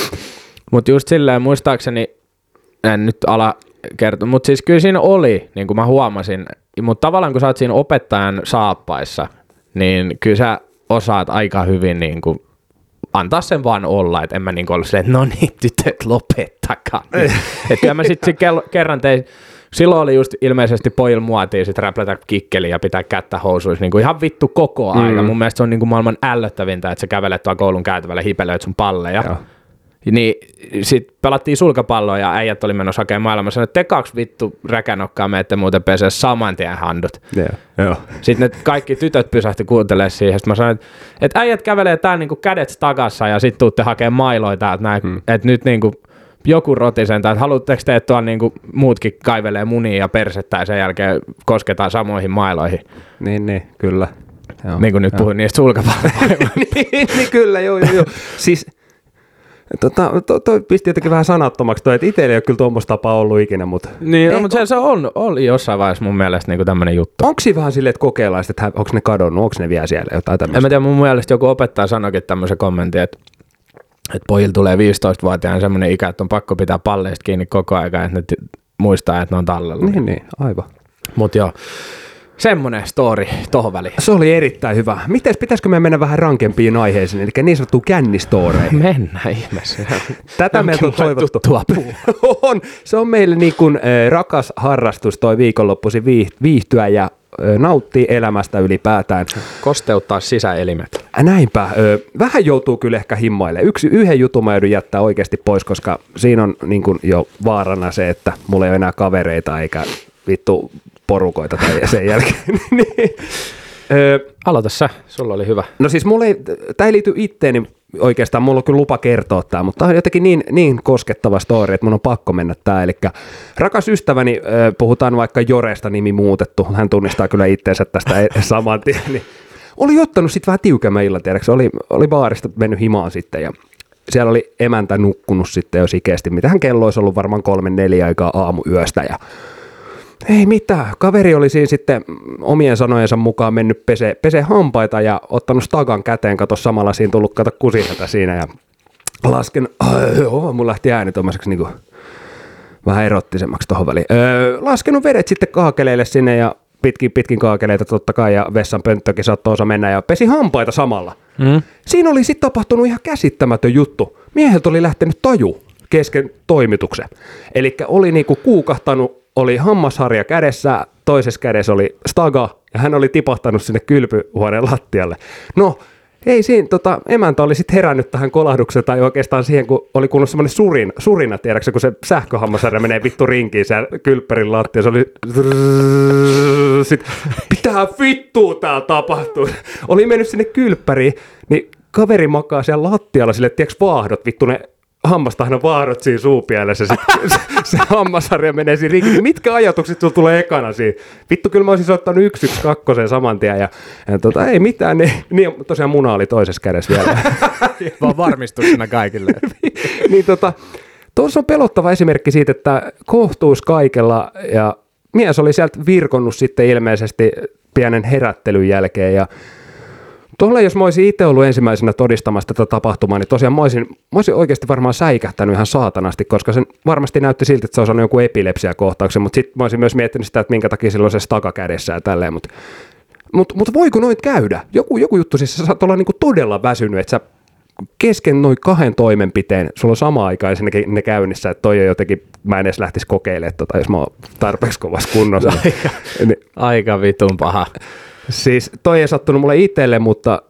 Mutta 0.72 0.92
just 0.92 1.08
silleen 1.08 1.42
muistaakseni, 1.42 2.08
en 2.84 3.06
nyt 3.06 3.18
ala 3.28 3.56
kertoa, 3.98 4.30
mutta 4.30 4.48
siis 4.48 4.62
kyllä 4.62 4.80
siinä 4.80 5.00
oli, 5.00 5.50
niin 5.56 5.68
kuin 5.68 5.78
mä 5.78 5.86
huomasin, 5.86 6.46
mutta 6.82 7.08
tavallaan 7.08 7.32
kun 7.32 7.42
sä 7.42 7.48
oot 7.48 7.58
siinä 7.58 7.74
opettajan 7.74 8.42
saappaissa, 8.44 9.28
niin 9.74 10.18
kyllä 10.20 10.36
sä 10.36 10.60
osaat 10.90 11.30
aika 11.30 11.64
hyvin 11.64 12.00
niin 12.00 12.22
kuin 12.22 12.40
antaa 13.14 13.42
sen 13.42 13.64
vaan 13.64 13.86
olla, 13.86 14.24
että 14.24 14.36
en 14.36 14.42
mä 14.42 14.52
niin 14.52 14.72
ollut 14.72 14.88
silleen, 14.88 15.06
että 15.06 15.18
no 15.18 15.26
niin, 15.26 15.50
tytöt, 15.62 16.06
lopettakaa. 16.06 17.04
että 17.14 17.82
kyllä 17.82 17.94
mä 17.94 18.04
sitten 18.04 18.36
kerran 18.72 19.02
tein, 19.02 19.26
silloin 19.74 20.02
oli 20.02 20.16
just 20.16 20.34
ilmeisesti 20.42 20.90
pojilla 20.90 21.22
muotia 21.22 21.66
sit 21.66 21.78
räplätä 21.78 22.18
kikkeli 22.28 22.70
ja 22.70 22.80
pitää 22.80 23.04
kättä 23.04 23.38
housuissa 23.40 23.84
niin 23.84 23.92
kuin 23.92 24.02
ihan 24.02 24.22
vittu 24.22 24.48
koko 24.48 24.92
aika. 24.92 25.22
Mm. 25.22 25.26
Mun 25.26 25.38
mielestä 25.38 25.58
se 25.58 25.64
on 25.64 25.70
niin 25.70 25.80
kuin 25.80 25.90
maailman 25.90 26.18
ällöttävintä, 26.24 26.92
että 26.92 27.02
sä 27.02 27.08
kävelet 27.08 27.44
tuolla 27.44 27.56
koulun 27.56 27.84
käytävällä 27.84 28.22
hipelöit 28.22 28.62
sun 28.62 28.76
palleja. 28.76 29.24
Joo. 29.26 29.36
Niin 30.12 30.36
sit 30.82 31.14
pelattiin 31.22 31.58
sulkapalloa 31.58 32.18
ja 32.18 32.34
äijät 32.34 32.64
oli 32.64 32.74
menossa 32.74 33.00
hakemaan 33.00 33.22
maailmaa. 33.22 33.52
Sanoin, 33.52 33.64
että 33.64 33.80
te 33.80 33.84
kaksi 33.84 34.16
vittu 34.16 34.56
räkänokkaa 34.70 35.28
me 35.28 35.40
ette 35.40 35.56
muuten 35.56 35.84
pesee 35.84 36.10
saman 36.10 36.56
tien 36.56 36.78
handut. 36.78 37.22
Yeah, 37.38 37.50
joo. 37.78 37.96
Sitten 38.22 38.50
ne 38.50 38.58
kaikki 38.64 38.96
tytöt 38.96 39.32
pysähti 39.32 39.66
kuuntelemaan 39.66 40.12
siihen. 40.12 40.40
Sitten 40.40 40.52
mä 40.52 40.56
sanoin, 40.56 40.76
että, 40.76 40.86
että 41.22 41.40
äijät 41.40 41.62
kävelee 41.62 41.98
tää 41.98 42.18
niinku 42.18 42.36
kädet 42.36 42.78
takassa 42.80 43.28
ja 43.28 43.40
sitten 43.40 43.60
tuutte 43.60 43.84
hakemaan 43.84 44.14
mailoita, 44.14 44.74
että, 44.74 44.84
nää, 44.84 45.00
hmm. 45.04 45.22
että 45.28 45.48
nyt 45.48 45.66
niinku 45.66 45.92
joku 46.46 46.76
rotisen, 46.76 47.16
että 47.16 47.36
haluatteko 47.36 47.82
te, 47.86 47.96
että 47.96 48.08
tuolla 48.08 48.22
niinku 48.22 48.54
muutkin 48.74 49.14
kaivelee 49.26 49.66
munia 49.66 49.98
ja 49.98 50.08
persettä 50.08 50.58
ja 50.58 50.66
sen 50.66 50.80
jälkeen 50.80 51.22
kosketaan 51.46 51.92
samoihin 51.92 52.32
mailoihin. 52.32 52.80
Niin, 53.20 53.46
niin, 53.46 53.64
kyllä. 53.78 54.08
Joo, 54.66 54.80
niin 54.80 54.92
kuin 54.92 55.02
nyt 55.02 55.14
joo. 55.14 55.18
puhuin 55.18 55.38
niistä 55.38 55.56
sulkapalloista. 55.56 56.26
niin, 56.76 57.08
niin, 57.18 57.32
kyllä, 57.32 57.60
joo, 57.60 57.78
joo, 57.78 57.94
joo. 57.94 58.06
Siis 58.38 58.66
Tota, 59.80 60.22
to, 60.28 60.40
toi 60.40 60.62
pisti 60.62 60.90
jotenkin 60.90 61.12
vähän 61.12 61.26
sanattomaksi 61.26 61.84
toi, 61.84 61.96
että 61.96 62.08
itsellä 62.08 62.30
ei 62.30 62.36
ole 62.36 62.42
kyllä 62.42 62.58
tuommoista 62.58 62.94
tapaa 62.94 63.20
ollut 63.20 63.40
ikinä, 63.40 63.66
mutta... 63.66 63.90
Niin, 64.00 64.32
no, 64.32 64.40
mutta 64.40 64.58
se, 64.58 64.66
se 64.66 64.76
on, 64.76 65.12
oli 65.16 65.46
jossain 65.46 65.80
vaiheessa 65.80 66.04
mun 66.04 66.18
mielestä 66.18 66.52
niin 66.52 66.66
tämmöinen 66.66 66.96
juttu. 66.96 67.26
Onko 67.26 67.42
siinä 67.42 67.56
vähän 67.56 67.72
silleen, 67.72 67.90
että 67.90 68.00
kokeillaan, 68.00 68.44
että 68.50 68.66
onko 68.66 68.90
ne 68.94 69.02
kadonnut, 69.02 69.44
onko 69.44 69.56
ne 69.60 69.70
vielä 69.70 69.88
siellä 69.88 70.12
jotain 70.14 70.40
tämmöistä? 70.40 70.58
En 70.58 70.64
mä 70.64 70.70
tiedä, 70.70 70.80
mun 70.80 71.02
mielestä 71.02 71.34
joku 71.34 71.48
opettaja 71.48 71.88
sanoikin 71.88 72.24
tämmöisen 72.24 72.58
kommentin, 72.58 73.02
että 73.02 73.18
että 74.14 74.26
pojilla 74.28 74.54
tulee 74.54 74.76
15-vuotiaan 74.76 75.62
semmoinen 75.62 75.92
ikä, 75.92 76.08
että 76.08 76.24
on 76.24 76.30
pakko 76.30 76.56
pitää 76.56 76.80
palleista 76.80 77.24
kiinni 77.24 77.46
koko 77.46 77.76
ajan, 77.76 78.18
että 78.18 78.36
ne 78.42 78.48
muistaa, 78.78 79.22
että 79.22 79.36
ne 79.36 79.40
on 79.40 79.46
tallella. 79.46 79.86
Niin, 79.86 80.06
niin, 80.06 80.26
aivan. 80.40 80.66
Mutta 81.16 81.38
joo, 81.38 81.52
Semmoinen 82.38 82.88
story 82.88 83.26
tohon 83.52 83.74
väliin. 83.74 83.94
Se 84.00 84.12
oli 84.12 84.34
erittäin 84.34 84.76
hyvä. 84.76 85.00
Miten 85.08 85.36
pitäisikö 85.40 85.70
me 85.70 85.80
mennä 85.80 86.00
vähän 86.00 86.20
rankempiin 86.20 86.78
aiheisiin, 86.78 87.24
eli 87.24 87.32
niin 87.44 87.58
sanottuun 87.58 87.84
kännistoreihin? 87.84 88.80
Mennään 88.80 89.32
ihmeessä. 89.32 89.86
Tätä 90.38 90.64
meiltä 90.64 90.86
on 90.86 90.94
toivottu. 90.94 91.40
on. 92.42 92.62
Se 92.84 92.98
on 92.98 93.08
meille 93.08 93.36
niin 93.36 93.54
kuin, 93.58 93.80
rakas 94.10 94.54
harrastus 94.56 95.18
toi 95.18 95.38
viikonloppuisin 95.38 96.06
viihtyä 96.44 96.88
ja 96.88 97.12
nauttii 97.58 98.06
elämästä 98.10 98.60
ylipäätään. 98.60 99.26
Kosteuttaa 99.62 100.20
sisäelimet. 100.20 101.06
Näinpä. 101.22 101.64
Äh, 101.64 101.72
vähän 102.20 102.46
joutuu 102.46 102.78
kyllä 102.78 102.98
ehkä 102.98 103.16
himmaille. 103.16 103.62
Yksi, 103.62 103.88
yhden 103.88 104.20
jutun 104.20 104.44
mä 104.44 104.54
joudun 104.54 104.70
jättää 104.70 105.02
oikeasti 105.02 105.38
pois, 105.38 105.64
koska 105.64 106.00
siinä 106.16 106.44
on 106.44 106.56
niin 106.66 106.84
kuin 106.84 107.00
jo 107.04 107.28
vaarana 107.46 107.92
se, 107.92 108.10
että 108.10 108.34
mulla 108.48 108.66
ei 108.66 108.70
ole 108.70 108.76
enää 108.76 108.92
kavereita 108.92 109.62
eikä 109.62 109.84
vittu 110.28 110.72
porukoita 111.08 111.58
tai 111.58 111.88
sen 111.88 112.06
jälkeen. 112.06 112.36
niin, 112.72 113.16
öö, 113.92 114.20
Aloita 114.46 114.70
sä, 114.70 114.90
sulla 115.08 115.34
oli 115.34 115.48
hyvä. 115.48 115.64
No 115.80 115.90
siis 115.90 116.06
mulla 116.06 116.26
ei, 116.26 116.36
tämä 116.78 116.86
ei 116.86 116.94
liity 116.94 117.14
itteeni 117.16 117.64
oikeastaan, 118.00 118.44
mulla 118.44 118.58
on 118.58 118.64
kyllä 118.64 118.78
lupa 118.78 118.98
kertoa 118.98 119.44
tämä, 119.44 119.64
mutta 119.64 119.80
tämä 119.80 119.90
on 119.90 119.96
jotenkin 119.96 120.24
niin, 120.24 120.44
niin 120.52 120.80
koskettava 120.84 121.40
story, 121.40 121.74
että 121.74 121.86
mun 121.86 121.94
on 121.94 122.00
pakko 122.00 122.34
mennä 122.34 122.54
tämä. 122.64 122.84
Eli 122.84 122.98
rakas 123.58 123.88
ystäväni, 123.88 124.42
puhutaan 124.78 125.16
vaikka 125.16 125.42
Joresta 125.42 125.90
nimi 125.90 126.12
muutettu, 126.12 126.68
hän 126.74 126.90
tunnistaa 126.90 127.28
kyllä 127.28 127.46
itteensä 127.46 127.86
tästä 127.86 128.22
e- 128.22 128.42
saman 128.42 128.82
tien, 128.82 129.02
niin 129.08 129.22
oli 129.78 130.00
ottanut 130.00 130.32
sitten 130.32 130.48
vähän 130.48 130.60
tiukemman 130.62 131.04
illan, 131.04 131.24
tiedätkö? 131.24 131.54
Oli, 131.54 131.70
oli 131.90 132.08
baarista 132.08 132.50
mennyt 132.56 132.80
himaan 132.80 133.12
sitten 133.12 133.42
ja 133.42 133.52
siellä 134.10 134.30
oli 134.30 134.54
emäntä 134.60 134.98
nukkunut 134.98 135.50
sitten 135.50 135.80
jo 135.80 135.88
sikeästi. 135.88 136.30
Mitähän 136.30 136.60
kello 136.60 136.86
olisi 136.86 137.00
ollut 137.00 137.16
varmaan 137.16 137.44
kolme 137.44 137.70
neljä 137.70 138.06
aikaa 138.06 138.32
aamuyöstä 138.34 139.04
ja 139.10 139.20
ei 140.30 140.46
mitään. 140.46 140.94
Kaveri 140.98 141.36
oli 141.36 141.50
siinä 141.50 141.66
sitten 141.66 142.06
omien 142.42 142.78
sanojensa 142.78 143.18
mukaan 143.18 143.54
mennyt 143.54 143.86
pese, 143.86 144.16
pese 144.22 144.42
hampaita 144.42 145.02
ja 145.02 145.22
ottanut 145.30 145.64
stagan 145.64 146.04
käteen, 146.04 146.38
kato 146.38 146.56
samalla 146.56 146.94
siinä 146.94 147.12
tullut 147.12 147.34
kato 147.34 147.52
kusiselta 147.60 148.08
siinä 148.08 148.36
ja 148.36 148.48
lasken, 149.24 149.70
äh, 149.84 150.18
joo, 150.20 150.54
mun 150.54 150.68
lähti 150.68 150.92
ääni 150.92 151.12
tuommoiseksi 151.12 151.50
niinku 151.50 151.68
vähän 152.86 153.06
erottisemmaksi 153.06 153.68
tuohon 153.68 153.86
väliin. 153.86 154.06
Öö, 154.12 154.58
laskenut 154.62 155.04
vedet 155.04 155.28
sitten 155.28 155.50
kaakeleille 155.50 156.06
sinne 156.06 156.38
ja 156.38 156.56
pitkin, 156.82 157.12
pitkin 157.12 157.40
kaakeleita 157.40 157.86
totta 157.86 158.14
kai 158.14 158.34
ja 158.34 158.48
vessan 158.54 158.84
pönttökin 158.84 159.24
saattoi 159.24 159.54
osa 159.54 159.66
mennä 159.66 159.92
ja 159.92 160.02
pesi 160.02 160.26
hampaita 160.26 160.72
samalla. 160.72 161.16
Mm. 161.38 161.62
Siinä 161.88 162.10
oli 162.10 162.24
sitten 162.24 162.42
tapahtunut 162.42 162.86
ihan 162.86 163.00
käsittämätön 163.04 163.74
juttu. 163.74 164.18
Mieheltä 164.34 164.70
oli 164.70 164.82
lähtenyt 164.82 165.20
taju 165.22 165.64
kesken 165.90 166.32
toimituksen. 166.48 167.06
Eli 167.56 167.76
oli 167.88 168.12
niinku 168.12 168.36
kuukahtanut 168.36 169.23
oli 169.36 169.58
hammasharja 169.58 170.24
kädessä, 170.24 170.88
toisessa 171.06 171.40
kädessä 171.40 171.74
oli 171.74 171.96
staga 172.08 172.60
ja 172.74 172.80
hän 172.80 172.94
oli 172.94 173.10
tipahtanut 173.10 173.62
sinne 173.62 173.80
kylpyhuoneen 173.80 174.66
lattialle. 174.66 175.16
No, 175.56 175.78
ei 176.26 176.44
siinä, 176.44 176.68
tota, 176.68 177.02
emäntä 177.08 177.44
oli 177.44 177.56
sitten 177.56 177.76
herännyt 177.76 178.12
tähän 178.12 178.32
kolahdukseen 178.32 178.86
tai 178.86 179.02
oikeastaan 179.02 179.44
siihen, 179.44 179.68
kun 179.68 179.88
oli 179.94 180.08
kuullut 180.08 180.30
semmoinen 180.30 180.50
surin, 180.50 180.94
surina, 180.98 181.38
tiedätkö, 181.38 181.72
kun 181.72 181.82
se 181.82 181.94
sähköhammasharja 182.06 182.80
menee 182.80 183.04
vittu 183.04 183.26
rinkiin 183.26 183.66
siellä 183.66 184.00
kylppärin 184.00 184.52
lattia. 184.52 184.82
Se 184.82 184.90
oli 184.90 185.14
sit, 186.84 187.04
pitää 187.50 187.88
vittua 188.00 188.56
tää 188.56 188.82
tapahtuu. 188.82 189.50
Oli 189.88 190.06
mennyt 190.06 190.28
sinne 190.28 190.46
kylppäriin, 190.46 191.14
niin 191.50 191.72
kaveri 191.92 192.28
makaa 192.28 192.64
siellä 192.64 192.92
lattialla 192.92 193.34
sille, 193.34 193.50
tiedätkö, 193.50 193.86
vaahdot, 193.86 194.26
vittu 194.26 194.46
ne 194.46 194.60
hammastahna 195.04 195.62
vaarot 195.62 196.02
siinä 196.02 196.20
suupielessä, 196.20 196.86
se, 196.86 196.96
se, 197.28 197.40
se 197.64 197.78
hammasarja 197.88 198.54
menee 198.54 198.78
siinä 198.78 198.92
rikki. 198.92 199.22
Mitkä 199.22 199.54
ajatukset 199.54 200.00
sulla 200.00 200.14
tulee 200.14 200.40
ekana 200.40 200.74
siinä? 200.74 201.00
Vittu, 201.30 201.50
kyllä 201.50 201.66
mä 201.66 201.72
olisin 201.72 201.94
ottanut 201.94 202.24
yksi 202.24 202.46
yksi 202.46 202.62
kakkosen 202.62 203.10
saman 203.10 203.40
tien 203.40 203.60
ja, 203.60 203.70
ja 204.08 204.20
tota, 204.20 204.48
ei 204.48 204.60
mitään, 204.60 204.98
niin, 204.98 205.12
niin, 205.30 205.54
tosiaan 205.68 205.90
muna 205.90 206.14
oli 206.14 206.26
toisessa 206.26 206.62
kädessä 206.62 206.94
vielä. 206.94 207.18
Vaan 208.02 208.18
varmistuksena 208.18 208.88
kaikille. 208.88 209.32
niin 210.12 210.26
tota, 210.26 210.54
tuossa 211.16 211.40
on 211.40 211.46
pelottava 211.46 211.92
esimerkki 211.92 212.32
siitä, 212.32 212.52
että 212.52 212.92
kohtuus 213.06 213.62
kaikella 213.62 214.32
ja 214.54 214.78
mies 215.14 215.40
oli 215.40 215.54
sieltä 215.54 215.80
virkonnut 215.86 216.36
sitten 216.36 216.66
ilmeisesti 216.66 217.32
pienen 217.74 218.04
herättelyn 218.04 218.68
jälkeen 218.68 219.16
ja 219.16 219.28
Tuolla 220.44 220.62
jos 220.62 220.76
mä 220.76 220.84
olisin 220.84 221.06
itse 221.06 221.26
ollut 221.26 221.44
ensimmäisenä 221.46 221.94
todistamassa 221.94 222.48
tätä 222.48 222.66
tapahtumaa, 222.66 223.20
niin 223.20 223.28
tosiaan 223.28 223.54
mä 223.54 223.62
olisin, 223.62 223.88
mä 223.90 224.16
olisin 224.16 224.36
oikeasti 224.36 224.68
varmaan 224.68 224.94
säikähtänyt 224.94 225.54
ihan 225.54 225.66
saatanasti, 225.66 226.26
koska 226.26 226.54
se 226.54 226.62
varmasti 226.86 227.20
näytti 227.20 227.46
siltä, 227.46 227.66
että 227.66 227.76
se 227.76 227.82
on 227.82 227.88
saanut 227.88 228.02
joku 228.02 228.20
epilepsiakohtauksen, 228.20 229.22
mutta 229.22 229.36
sitten 229.36 229.54
mä 229.56 229.64
olisin 229.64 229.80
myös 229.80 229.96
miettinyt 229.96 230.28
sitä, 230.28 230.40
että 230.40 230.52
minkä 230.52 230.70
takia 230.70 230.92
silloin 230.92 231.12
se 231.12 231.20
staka 231.20 231.52
kädessä 231.52 231.94
ja 231.94 232.02
tälleen, 232.02 232.34
mutta 232.34 232.50
mutta 233.34 233.56
mut 233.56 233.74
voiko 233.74 234.00
noit 234.00 234.22
käydä? 234.22 234.62
Joku, 234.74 234.98
joku 234.98 235.18
juttu, 235.18 235.38
siis 235.38 235.56
sä 235.56 235.66
saat 235.66 235.84
olla 235.84 235.96
niinku 235.96 236.14
todella 236.20 236.64
väsynyt, 236.64 237.00
että 237.00 237.12
sä 237.12 237.20
kesken 237.98 238.42
noin 238.42 238.58
kahden 238.62 238.96
toimenpiteen, 238.96 239.70
sulla 239.76 239.92
on 239.92 239.98
sama 239.98 240.26
aikaan 240.26 240.56
ne 240.88 241.02
käynnissä, 241.02 241.50
että 241.50 241.62
toi 241.62 241.80
on 241.80 241.86
jotenkin, 241.86 242.24
mä 242.44 242.60
en 242.60 242.66
edes 242.66 242.80
lähtisi 242.80 243.08
kokeilemaan 243.08 243.58
tota, 243.58 243.78
jos 243.78 243.90
mä 243.90 243.98
oon 243.98 244.14
tarpeeksi 244.40 244.80
kovassa 244.80 245.10
kunnossa. 245.14 245.54
Aika, 245.66 245.90
niin, 246.26 246.38
aika 246.56 247.02
vitun 247.02 247.38
paha. 247.38 247.66
Siis 248.30 248.72
toi 248.84 249.02
ei 249.02 249.08
sattunut 249.08 249.42
mulle 249.42 249.58
itselle, 249.58 250.00
mutta 250.00 250.42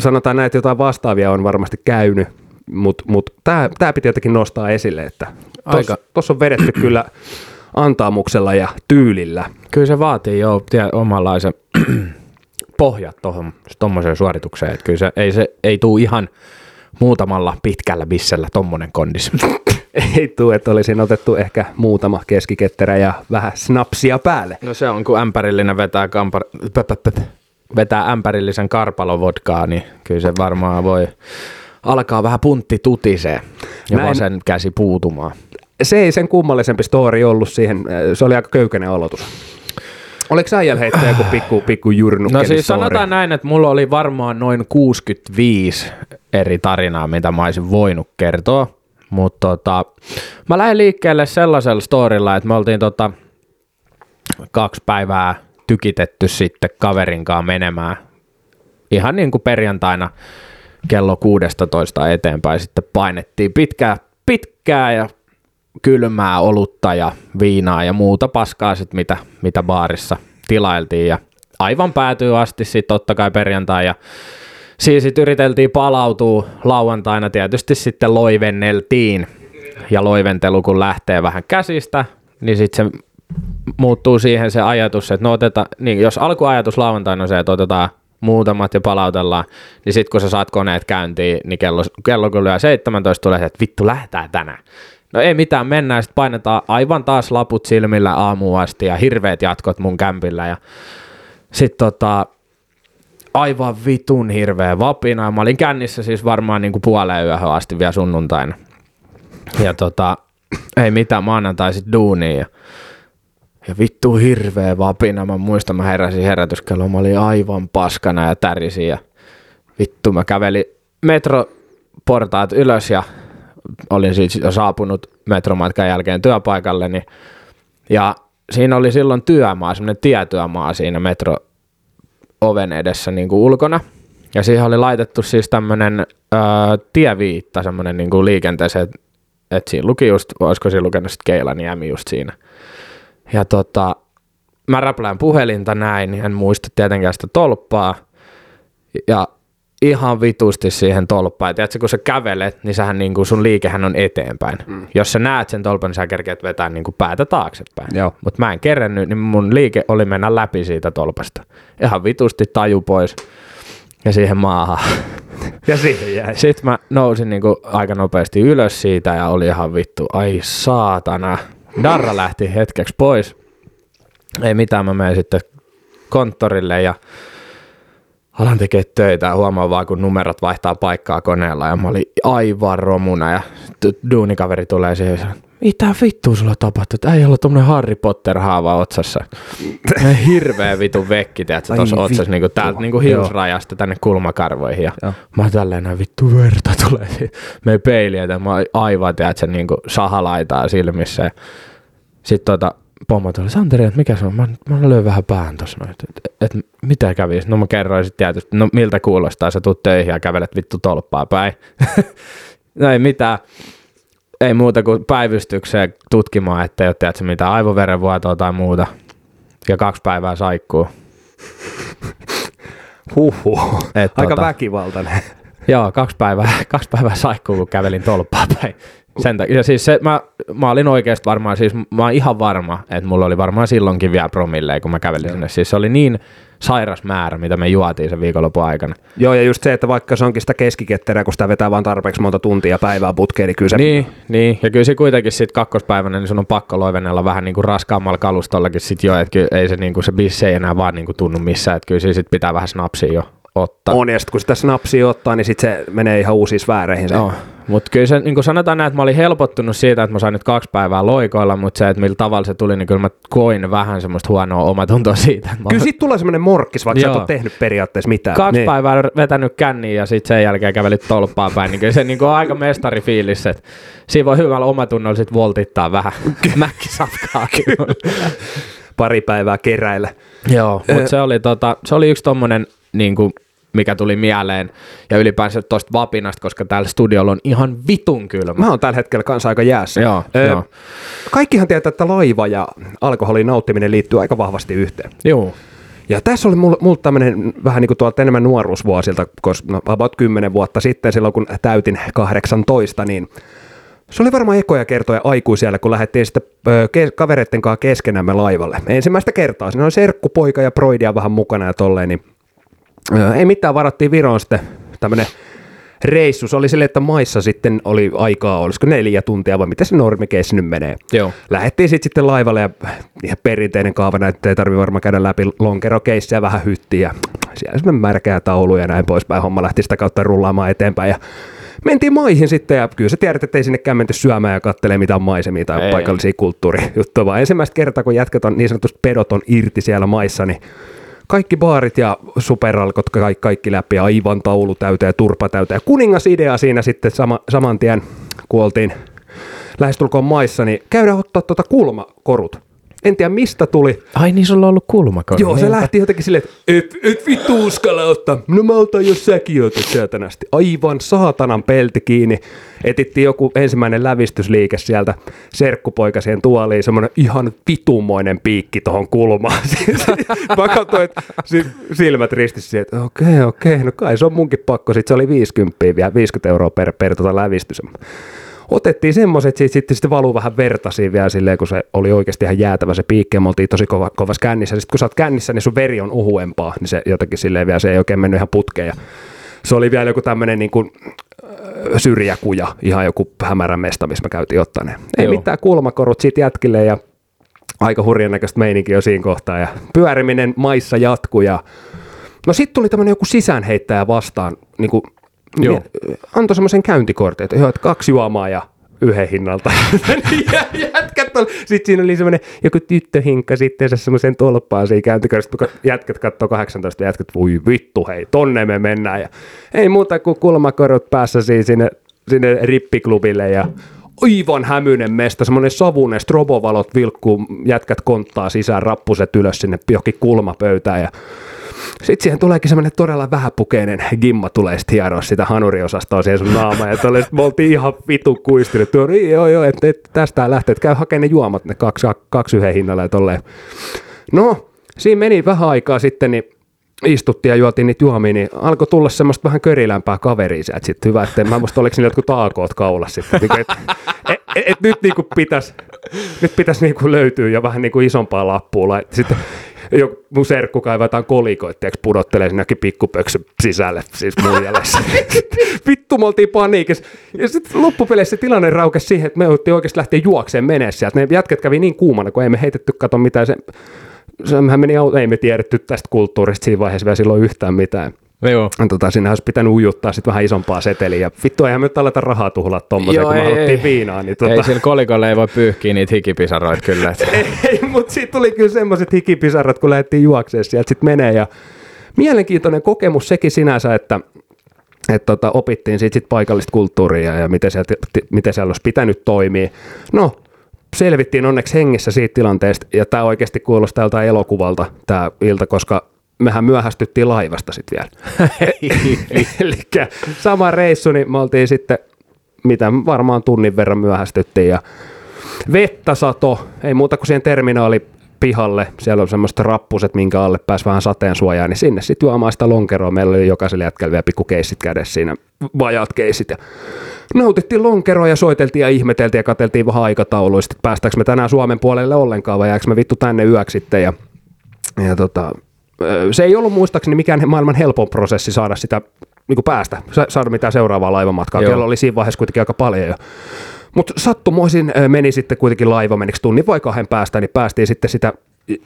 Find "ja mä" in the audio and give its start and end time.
33.90-34.02, 181.66-181.88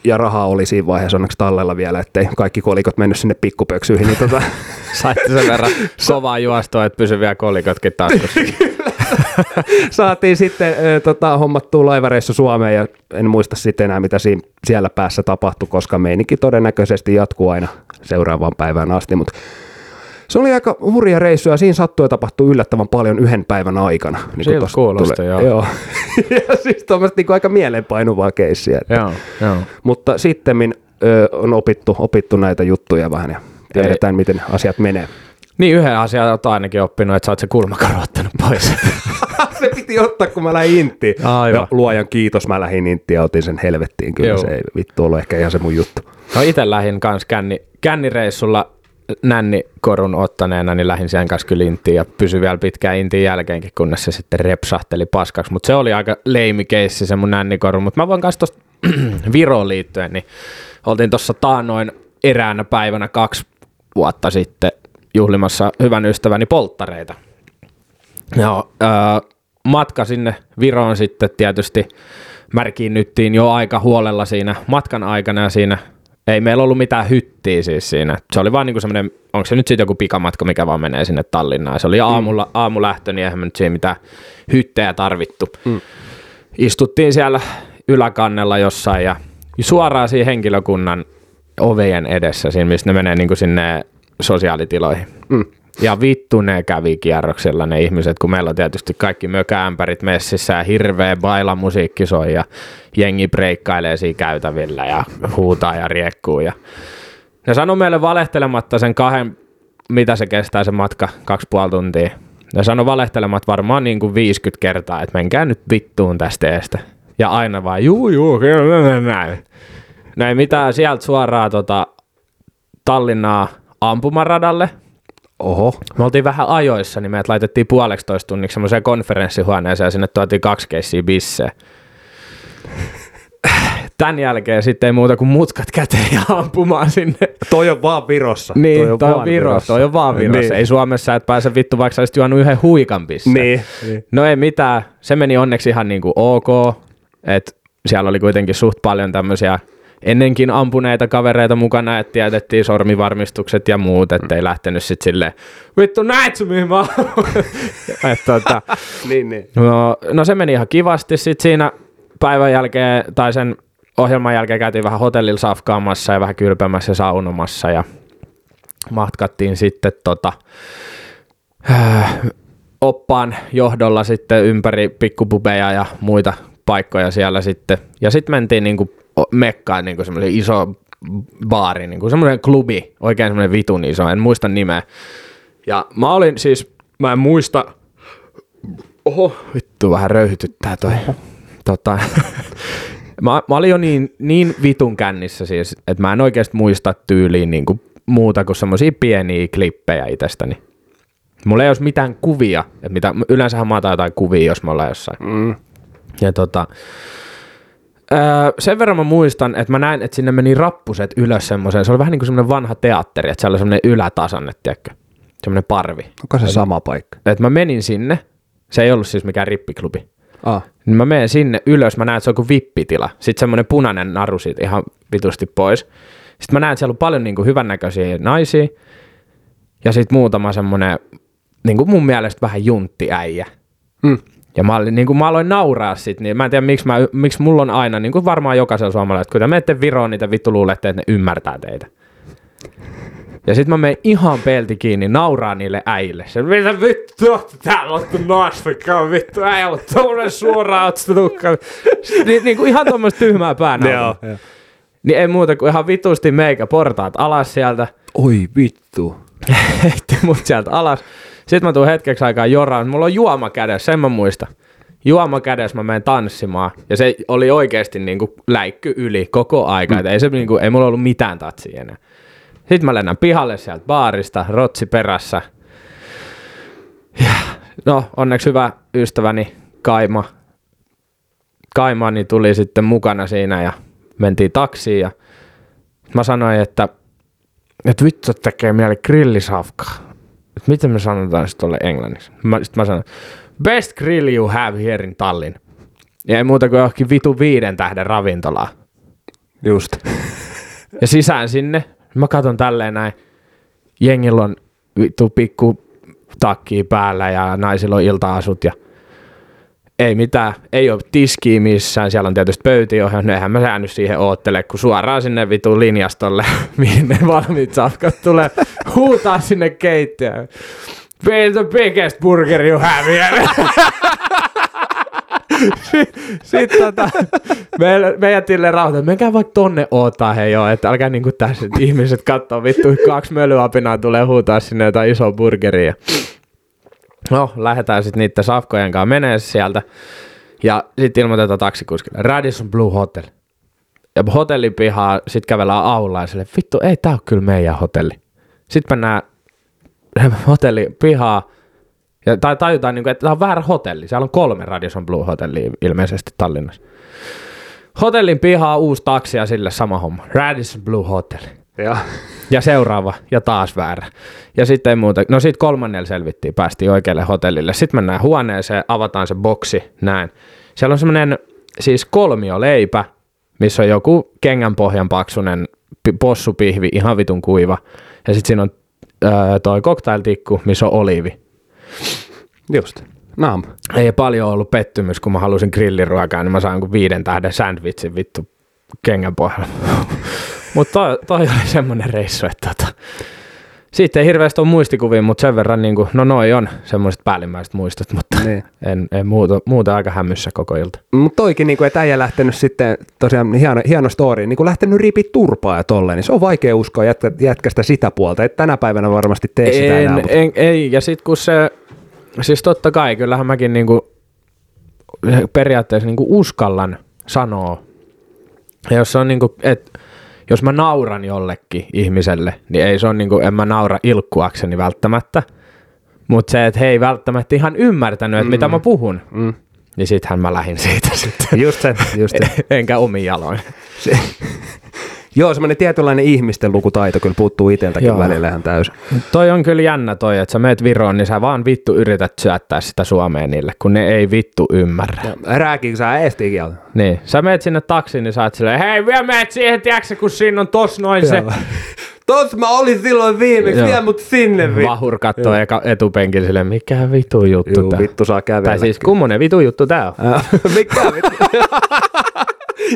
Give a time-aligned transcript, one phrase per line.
[0.04, 4.06] ja rahaa oli siinä vaiheessa onneksi tallella vielä, ettei kaikki kolikot mennyt sinne pikkupöksyihin.
[4.06, 4.42] Niin tota,
[5.02, 5.70] Saitte sen verran
[6.08, 8.40] kovaa juostoa, että pysy vielä kolikotkin taskussa.
[9.90, 14.90] saatiin sitten ö, tota, hommattua laivareissu Suomeen ja en muista sitten enää mitä siinä, siellä
[14.90, 17.68] päässä tapahtui, koska meininki todennäköisesti jatkuu aina
[18.02, 19.32] seuraavaan päivään asti, mutta
[20.36, 24.18] se oli aika hurja reissu ja siinä sattui ja tapahtui yllättävän paljon yhden päivän aikana.
[24.36, 25.40] Niin Siltä kuulosti, tulee- joo.
[25.40, 25.66] joo.
[26.48, 28.78] ja siis tuommoista niin aika mieleenpainuvaa keissiä.
[28.80, 28.94] Että.
[28.94, 29.56] joo, joo.
[29.82, 30.56] Mutta sitten
[31.32, 33.40] on opittu, opittu näitä juttuja vähän ja
[33.72, 35.08] tiedetään, miten asiat menee.
[35.58, 38.72] Niin yhden asian olet ainakin oppinut, että sä oot se kulmakaro ottanut pois.
[39.60, 41.26] se piti ottaa, kun mä lähdin inttiin.
[41.26, 41.60] Aivan.
[41.60, 44.14] Ja luojan kiitos, mä lähdin inttiin ja otin sen helvettiin.
[44.14, 44.38] Kyllä Joo.
[44.38, 46.02] se ei vittu ollut ehkä ihan se mun juttu.
[46.34, 48.75] No itse lähdin kans känni, kännireissulla
[49.22, 54.04] nännikorun ottaneena, niin lähdin sen kanssa kyllä intiin ja pysyi vielä pitkään intiin jälkeenkin, kunnes
[54.04, 55.52] se sitten repsahteli paskaksi.
[55.52, 57.80] Mutta se oli aika leimi keissi se mun nännikoru.
[57.80, 58.58] Mutta mä voin kanssa tuosta
[59.32, 60.24] Viroon liittyen, niin
[60.86, 61.92] oltiin tuossa taannoin
[62.24, 63.46] eräänä päivänä kaksi
[63.94, 64.72] vuotta sitten
[65.14, 67.14] juhlimassa hyvän ystäväni polttareita.
[68.36, 68.88] Joo, öö,
[69.64, 71.88] matka sinne Viroon sitten tietysti
[72.54, 75.78] märkiinnyttiin jo aika huolella siinä matkan aikana ja siinä
[76.26, 78.18] ei meillä ollut mitään hyttiä siis siinä.
[78.32, 81.22] Se oli vaan niinku semmoinen, onko se nyt sitten joku pikamatka, mikä vaan menee sinne
[81.22, 81.80] Tallinnaan.
[81.80, 83.96] Se oli aamulla, aamulähtö, niin eihän me nyt siinä mitään
[84.52, 85.46] hyttejä tarvittu.
[85.64, 85.80] Mm.
[86.58, 87.40] Istuttiin siellä
[87.88, 89.16] yläkannella jossain ja
[89.60, 91.04] suoraan siinä henkilökunnan
[91.60, 93.86] ovien edessä, siinä missä ne menee niinku sinne
[94.20, 95.06] sosiaalitiloihin.
[95.28, 95.44] Mm.
[95.80, 100.62] Ja vittu ne kävi kierroksella ne ihmiset, kun meillä on tietysti kaikki mökäämpärit messissä ja
[100.62, 102.44] hirveä baila musiikki soi ja
[102.96, 105.04] jengi breikkailee siinä käytävillä ja
[105.36, 106.40] huutaa ja riekkuu.
[106.40, 106.52] Ja
[107.46, 109.36] ne sanoi meille valehtelematta sen kahden,
[109.88, 112.10] mitä se kestää se matka, kaksi puoli tuntia.
[112.54, 116.78] Ne sanoi valehtelematta varmaan niin kuin 50 kertaa, että menkää nyt vittuun tästä eestä.
[117.18, 119.44] Ja aina vaan, juu, juu, kyllä näin.
[120.16, 121.86] No ei mitään, sieltä suoraan tota,
[122.84, 123.48] Tallinnaa
[123.80, 124.70] ampumaradalle,
[125.38, 125.74] Oho.
[125.98, 130.40] me oltiin vähän ajoissa, niin meidät laitettiin puoleksi toista tunniksi semmoiseen konferenssihuoneeseen ja sinne tuotiin
[130.40, 131.50] kaksi keissiä bissejä.
[133.98, 137.28] Tämän jälkeen sitten ei muuta kuin mutkat käteen ja ampumaan sinne.
[137.50, 138.54] Toi on vaan Virossa.
[138.56, 140.40] Niin, toi on, toi on vaan Virossa, toi on vaan Virossa.
[140.40, 140.52] Niin.
[140.52, 143.30] Ei Suomessa et pääse vittu, vaikka olisit juonut yhden huikan bisse.
[143.30, 143.60] Niin.
[143.86, 144.04] niin.
[144.12, 146.76] No ei mitään, se meni onneksi ihan niin kuin ok,
[147.24, 147.52] että
[147.86, 149.58] siellä oli kuitenkin suht paljon tämmöisiä
[150.02, 155.32] ennenkin ampuneita kavereita mukana, että tietettiin sormivarmistukset ja muut, ettei lähtenyt sitten silleen,
[155.76, 157.26] vittu näet mihin mä ammun?"
[158.12, 158.62] Et tota,
[159.08, 159.48] niin, niin.
[159.56, 161.72] no, no, se meni ihan kivasti sitten siinä
[162.20, 163.56] päivän jälkeen, tai sen
[163.98, 167.84] ohjelman jälkeen käytiin vähän hotellilla safkaamassa ja vähän kylpemässä ja saunomassa ja
[168.90, 170.32] matkattiin sitten tota,
[171.70, 172.20] äh,
[172.80, 176.32] oppaan johdolla sitten ympäri pikkupubeja ja muita
[176.66, 177.78] paikkoja siellä sitten.
[178.00, 178.94] Ja sitten mentiin niinku
[179.32, 180.74] mekkaan niinku semmoisen iso
[181.48, 184.82] baari, niinku semmoinen klubi, oikein semmoinen vitun iso, en muista nimeä.
[185.66, 187.64] Ja mä olin siis, mä en muista,
[189.04, 190.92] oho, vittu vähän röyhytyttää toi.
[191.64, 191.98] Tota,
[193.22, 197.50] mä, mä olin jo niin, niin vitun kännissä siis, että mä en oikeasti muista tyyliin
[197.50, 200.62] niinku muuta kuin semmoisia pieniä klippejä itsestäni.
[201.44, 204.88] Mulla ei olisi mitään kuvia, että mitä, yleensähän mä otan jotain kuvia, jos me ollaan
[204.88, 205.18] jossain.
[205.20, 205.54] Mm.
[206.20, 206.66] Ja tota,
[208.12, 208.18] öö,
[208.58, 211.98] sen verran mä muistan, että mä näin, että sinne meni rappuset ylös semmoiseen, se oli
[211.98, 214.90] vähän niin kuin semmoinen vanha teatteri, että siellä oli semmoinen ylätasanne, tiedätkö?
[215.42, 216.02] Semmoinen parvi.
[216.02, 217.18] Onko se sama paikka?
[217.26, 218.18] Että mä menin sinne,
[218.70, 220.08] se ei ollut siis mikään rippiklubi.
[220.42, 220.62] Ah.
[220.86, 223.10] Niin mä menen sinne ylös, mä näen, että se on kuin vippitila.
[223.18, 224.82] Sitten semmoinen punainen naru siitä ihan
[225.12, 225.80] vitusti pois.
[226.28, 228.66] Sitten mä näen, että siellä on paljon niin kuin hyvännäköisiä naisia.
[229.84, 230.98] Ja sitten muutama semmoinen,
[231.64, 233.46] niin kuin mun mielestä vähän junttiäijä.
[234.02, 234.18] Mm.
[234.56, 236.96] Ja mä, olin, niin kuin mä aloin nauraa sit, niin mä en tiedä, miksi, mä,
[237.12, 240.30] miksi mulla on aina, niin kuin varmaan jokaisella suomalaisella, että kun te menette Viroon, niitä
[240.30, 241.86] vittu luulette, että ne ymmärtää teitä.
[243.46, 246.24] Ja sit mä menen ihan pelti kiinni, nauraa niille äijille.
[246.28, 251.48] Se, mitä vittu, täällä ottu naastakkaa, vittu, äijä on tommonen suoraan otsatukka.
[252.24, 254.16] Ni, niin kuin ihan tommoista tyhmää päänauraa.
[254.22, 254.36] Joo.
[255.02, 257.86] Niin ei muuta kuin ihan vitusti meikä portaat alas sieltä.
[258.14, 259.16] Oi vittu.
[259.82, 261.04] heitti mut sieltä alas.
[261.48, 262.88] Sitten mä tuun hetkeksi aikaa joraan.
[262.88, 264.46] Mulla on juoma kädessä, sen mä muista.
[265.04, 266.70] Juoma kädessä mä menen tanssimaan.
[266.90, 269.94] Ja se oli oikeasti niinku läikky yli koko aika.
[269.94, 270.06] Mm.
[270.06, 271.96] Ei, se niinku, ei mulla ollut mitään tatsia enää.
[272.58, 275.42] Sitten mä lennän pihalle sieltä baarista, rotsi perässä.
[277.20, 277.32] Ja,
[277.84, 280.24] no, onneksi hyvä ystäväni Kaima.
[281.74, 283.72] Kaimani tuli sitten mukana siinä ja
[284.18, 285.10] mentiin taksiin ja
[286.14, 286.88] mä sanoin, että
[287.84, 290.15] että vittu tekee mieli grillisafkaa.
[290.68, 292.32] Miten me sanotaan sitten tuolle englanniksi?
[292.42, 293.02] Mä, sit mä sanon,
[293.62, 295.54] best grill you have here in Tallinn.
[296.28, 298.68] Ja ei muuta kuin johonkin vitu viiden tähden ravintolaa.
[299.62, 299.96] Just.
[301.00, 303.12] Ja sisään sinne, mä katson tälleen näin,
[304.00, 304.56] jengillä on
[305.00, 305.80] vittu pikku
[306.40, 308.72] takki päällä ja naisilla on ilta-asut ja
[309.98, 314.18] ei mitään, ei ole tiskiä missään, siellä on tietysti pöytiä ohjannut, eihän mä jäänyt siihen
[314.18, 316.44] oottele, kun suoraan sinne vitun linjastolle,
[316.76, 318.50] mihin ne valmiit safkat tulee,
[318.94, 320.48] huutaa sinne keittiöön.
[321.24, 323.48] Be the biggest burger you have here.
[326.42, 327.10] Sitten tota,
[327.78, 332.22] meillä, meidän Tille että menkää vaikka tonne oottaa hei joo, että älkää niinku tässä, ihmiset
[332.22, 335.94] katsoo vittu, kaksi mölyapinaa tulee huutaa sinne jotain isoa burgeria.
[337.30, 339.82] No, lähdetään sitten niiden safkojen kanssa menee sieltä.
[340.62, 343.24] Ja sitten ilmoitetaan taksikuskille, Radisson Blue Hotel.
[344.16, 348.14] Ja hotellin pihaa, sitten kävellään sille, vittu, ei tää ole kyllä meidän hotelli.
[348.68, 349.22] Sitten mennään
[350.48, 351.50] hotelli pihaa,
[352.26, 354.08] ja, tai tajutaan, niin kuin, että tämä on väärä hotelli.
[354.08, 356.82] Siellä on kolme Radisson Blue hotellia ilmeisesti Tallinnassa.
[358.00, 360.26] Hotellin pihaa uusi taksi ja sille sama homma.
[360.34, 361.40] Radisson Blue Hotel.
[361.78, 361.96] Ja.
[362.50, 364.06] Ja seuraava, ja taas väärä.
[364.56, 365.22] Ja sitten ei muuta.
[365.28, 367.72] No sitten kolmannella selvittiin, päästiin oikealle hotellille.
[367.72, 370.30] Sitten mennään huoneeseen, avataan se boksi, näin.
[370.74, 371.38] Siellä on semmoinen
[371.80, 373.04] siis kolmioleipä,
[373.60, 375.68] missä on joku kengän pohjan paksunen
[376.02, 377.78] pi- possupihvi, ihan vitun kuiva.
[378.28, 378.70] Ja sitten siinä on
[379.24, 381.40] öö, toi cocktailtikku, missä on oliivi.
[382.72, 383.02] Just.
[383.36, 383.62] Naam.
[383.96, 388.14] Ei paljon ollut pettymys, kun mä halusin grilliruokaa, niin mä saan kuin viiden tähden sandwichin
[388.14, 388.48] vittu
[389.02, 389.66] kengän pohjalla.
[390.76, 392.92] Mutta toi, toi, oli semmoinen reissu, että tota,
[393.92, 397.74] siitä ei hirveästi ole muistikuvia, mutta sen verran, niin kuin, no noi on semmoiset päällimmäiset
[397.74, 398.64] muistot, mutta Niin.
[398.86, 400.98] en, en muuta, muuta aika hämyssä koko ilta.
[401.12, 405.00] Mutta toikin, niin kuin, että äijä lähtenyt sitten, tosiaan hieno, hieno story, niin kuin lähtenyt
[405.00, 408.76] riipi turpaa ja tolleen, niin se on vaikea uskoa jätkä, jätkästä sitä puolta, että tänä
[408.76, 409.98] päivänä varmasti tee sitä enää.
[409.98, 411.70] En, mutta- en, ei, ja sitten kun se,
[412.40, 414.08] siis totta kai, kyllähän mäkin niinku,
[415.52, 417.82] periaatteessa niinku uskallan sanoa,
[418.90, 419.90] ja jos on niinku, et,
[420.50, 425.42] jos mä nauran jollekin ihmiselle, niin ei se on niinku, en mä naura ilkkuakseni välttämättä,
[426.28, 428.50] mutta se, että he ei välttämättä ihan ymmärtänyt, että mm.
[428.50, 429.54] mitä mä puhun, Mm.
[429.96, 431.60] niin sittenhän mä lähdin siitä sitten.
[431.60, 432.64] Just se, just se.
[432.76, 433.60] Enkä omin jaloin.
[435.36, 438.18] Joo, semmoinen tietynlainen ihmisten lukutaito kyllä puuttuu itseltäkin Joo.
[438.18, 438.94] välillä ihan täysin.
[439.32, 442.80] Toi on kyllä jännä toi, että sä meet Viroon, niin sä vaan vittu yrität syöttää
[442.80, 445.22] sitä Suomeen niille, kun ne ei vittu ymmärrä.
[445.46, 446.76] Rääkikö sä eesti kieltä?
[446.94, 450.30] Niin, sä meet sinne taksiin, niin sä oot silleen, hei vielä meet siihen, tiedätkö, kun
[450.30, 451.42] siinä on tos noin se.
[452.26, 453.88] Tos mä olin silloin viimeksi, Joo.
[453.88, 454.88] vie mut sinne vittu.
[454.90, 457.98] Vahur kattoo eka etupenkin silleen, mikä vitu juttu Juu, tää.
[457.98, 458.68] vittu saa kävellä.
[458.68, 460.26] Tai siis kummonen vitu juttu tää on.
[460.26, 460.44] Ää,
[460.76, 461.30] Mikä vittu?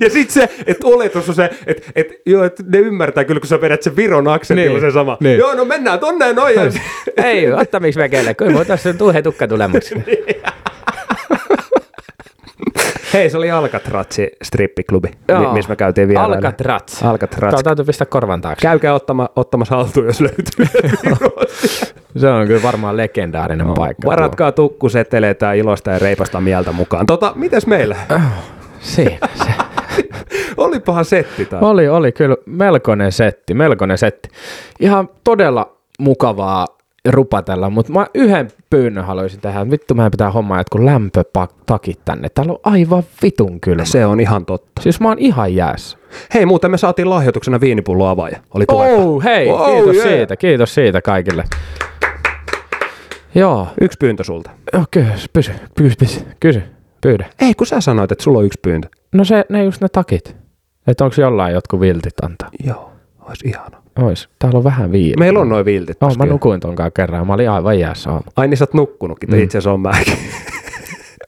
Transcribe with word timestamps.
Ja 0.00 0.10
sit 0.10 0.30
se, 0.30 0.48
että 0.66 0.86
oletus 0.86 1.28
on 1.28 1.34
se, 1.34 1.50
että 1.66 1.82
et, 1.96 2.08
joo, 2.26 2.44
et 2.44 2.62
ne 2.72 2.78
ymmärtää 2.78 3.24
kyllä, 3.24 3.40
kun 3.40 3.48
sä 3.48 3.60
vedät 3.60 3.82
sen 3.82 3.96
Viron 3.96 4.28
aksentilla 4.28 4.72
Niin, 4.78 4.80
se 4.80 4.90
sama. 4.94 5.16
niin. 5.20 5.38
Joo, 5.38 5.54
no 5.54 5.64
mennään 5.64 5.98
tonne 5.98 6.32
noin. 6.32 6.56
Ei, 7.24 7.52
otta 7.52 7.80
miksi 7.80 8.00
vekelle, 8.00 8.34
kyllä 8.34 8.54
voi 8.54 8.64
tässä 8.66 8.92
tuu 8.94 9.12
he 9.12 9.22
tukka 9.22 9.48
tulemuksi. 9.48 9.94
Hei, 13.12 13.30
se 13.30 13.36
oli 13.36 13.50
Alcatrazzi 13.50 14.30
strippiklubi, 14.42 15.08
Joo. 15.28 15.40
mi- 15.40 15.52
missä 15.52 15.68
me 15.68 15.76
käytiin 15.76 16.08
vielä. 16.08 16.22
Alcatraz. 16.22 17.02
Alcatraz. 17.02 17.54
Tää 17.54 17.62
täytyy 17.62 17.84
pistää 17.84 18.06
korvan 18.06 18.40
taakse. 18.40 18.62
Käykää 18.62 18.94
ottama, 18.94 19.28
ottamassa 19.36 19.76
haltuun, 19.76 20.06
jos 20.06 20.20
löytyy. 20.20 20.66
Se 22.16 22.28
on 22.28 22.46
kyllä 22.46 22.62
varmaan 22.62 22.96
legendaarinen 22.96 23.66
no, 23.66 23.74
paikka. 23.74 24.02
tuo. 24.02 24.10
Varatkaa 24.10 24.52
tukkuseteleitä 24.52 25.46
ja 25.46 25.52
ilosta 25.52 25.90
ja 25.90 25.98
reipasta 25.98 26.40
mieltä 26.40 26.72
mukaan. 26.72 27.06
Tota, 27.06 27.32
mites 27.34 27.66
meillä? 27.66 27.96
Siinä 28.80 29.28
se. 29.34 29.50
Olipahan 30.56 31.04
setti 31.04 31.44
taas. 31.44 31.62
Oli, 31.62 31.88
oli 31.88 32.12
kyllä 32.12 32.36
melkoinen 32.46 33.12
setti, 33.12 33.54
melkoinen 33.54 33.98
setti. 33.98 34.28
Ihan 34.80 35.08
todella 35.24 35.76
mukavaa 35.98 36.66
rupatella, 37.08 37.70
mutta 37.70 37.92
mä 37.92 38.06
yhden 38.14 38.48
pyynnön 38.70 39.04
haluaisin 39.04 39.40
tehdä. 39.40 39.70
Vittu, 39.70 39.94
meidän 39.94 40.10
pitää 40.10 40.30
hommaa 40.30 40.58
jotkut 40.58 40.80
lämpötakit 40.80 42.00
tänne. 42.04 42.28
Täällä 42.28 42.52
on 42.52 42.58
aivan 42.64 43.02
vitun 43.22 43.60
kylmä. 43.60 43.84
Se 43.84 44.06
on 44.06 44.20
ihan 44.20 44.46
totta. 44.46 44.82
Siis 44.82 45.00
mä 45.00 45.08
oon 45.08 45.18
ihan 45.18 45.54
jäässä. 45.54 45.98
Hei, 46.34 46.46
muuten 46.46 46.70
me 46.70 46.78
saatiin 46.78 47.10
lahjoituksena 47.10 47.60
viinipullo 47.60 48.06
avaaja. 48.06 48.38
Oli. 48.54 48.64
Oh, 48.68 49.24
hei, 49.24 49.50
Oh, 49.50 49.66
kiitos 49.74 49.96
yeah. 49.96 50.08
siitä, 50.08 50.36
kiitos 50.36 50.74
siitä 50.74 51.02
kaikille. 51.02 51.44
Joo, 53.34 53.68
Yksi 53.80 53.98
pyyntö 54.00 54.24
sulta. 54.24 54.50
joo 54.72 54.84
kyllä, 54.90 55.14
pysy, 55.32 55.52
pysy, 55.76 55.94
pysy, 55.98 56.26
kysy, 56.40 56.62
pyydä. 57.00 57.26
Ei, 57.40 57.54
kun 57.54 57.66
sä 57.66 57.80
sanoit, 57.80 58.12
että 58.12 58.24
sulla 58.24 58.38
on 58.38 58.44
yksi 58.44 58.58
pyyntö. 58.62 58.88
No 59.14 59.24
se, 59.24 59.44
ne 59.48 59.64
just 59.64 59.80
ne 59.82 59.88
takit. 59.88 60.36
Että 60.86 61.04
onko 61.04 61.16
jollain 61.20 61.54
jotkut 61.54 61.80
viltit 61.80 62.14
antaa? 62.22 62.48
Joo, 62.66 62.92
olisi 63.28 63.48
ihana. 63.48 63.82
Ois. 64.02 64.28
Täällä 64.38 64.56
on 64.56 64.64
vähän 64.64 64.92
viiä. 64.92 65.14
Meillä 65.18 65.40
on 65.40 65.48
noin 65.48 65.64
viltit. 65.64 66.02
Oh, 66.02 66.16
mä 66.16 66.26
nukuin 66.26 66.60
tonkaan 66.60 66.92
kerran. 66.92 67.26
Mä 67.26 67.34
olin 67.34 67.50
aivan 67.50 67.78
jäässä 67.78 68.10
aamu. 68.10 68.22
Ai 68.36 68.48
niin 68.48 68.58
sä 68.58 68.64
oot 68.64 68.74
nukkunutkin, 68.74 69.30
mm. 69.30 69.38
itse 69.38 69.58
asiassa 69.58 69.72
on 69.72 69.80
mäkin. 69.80 70.18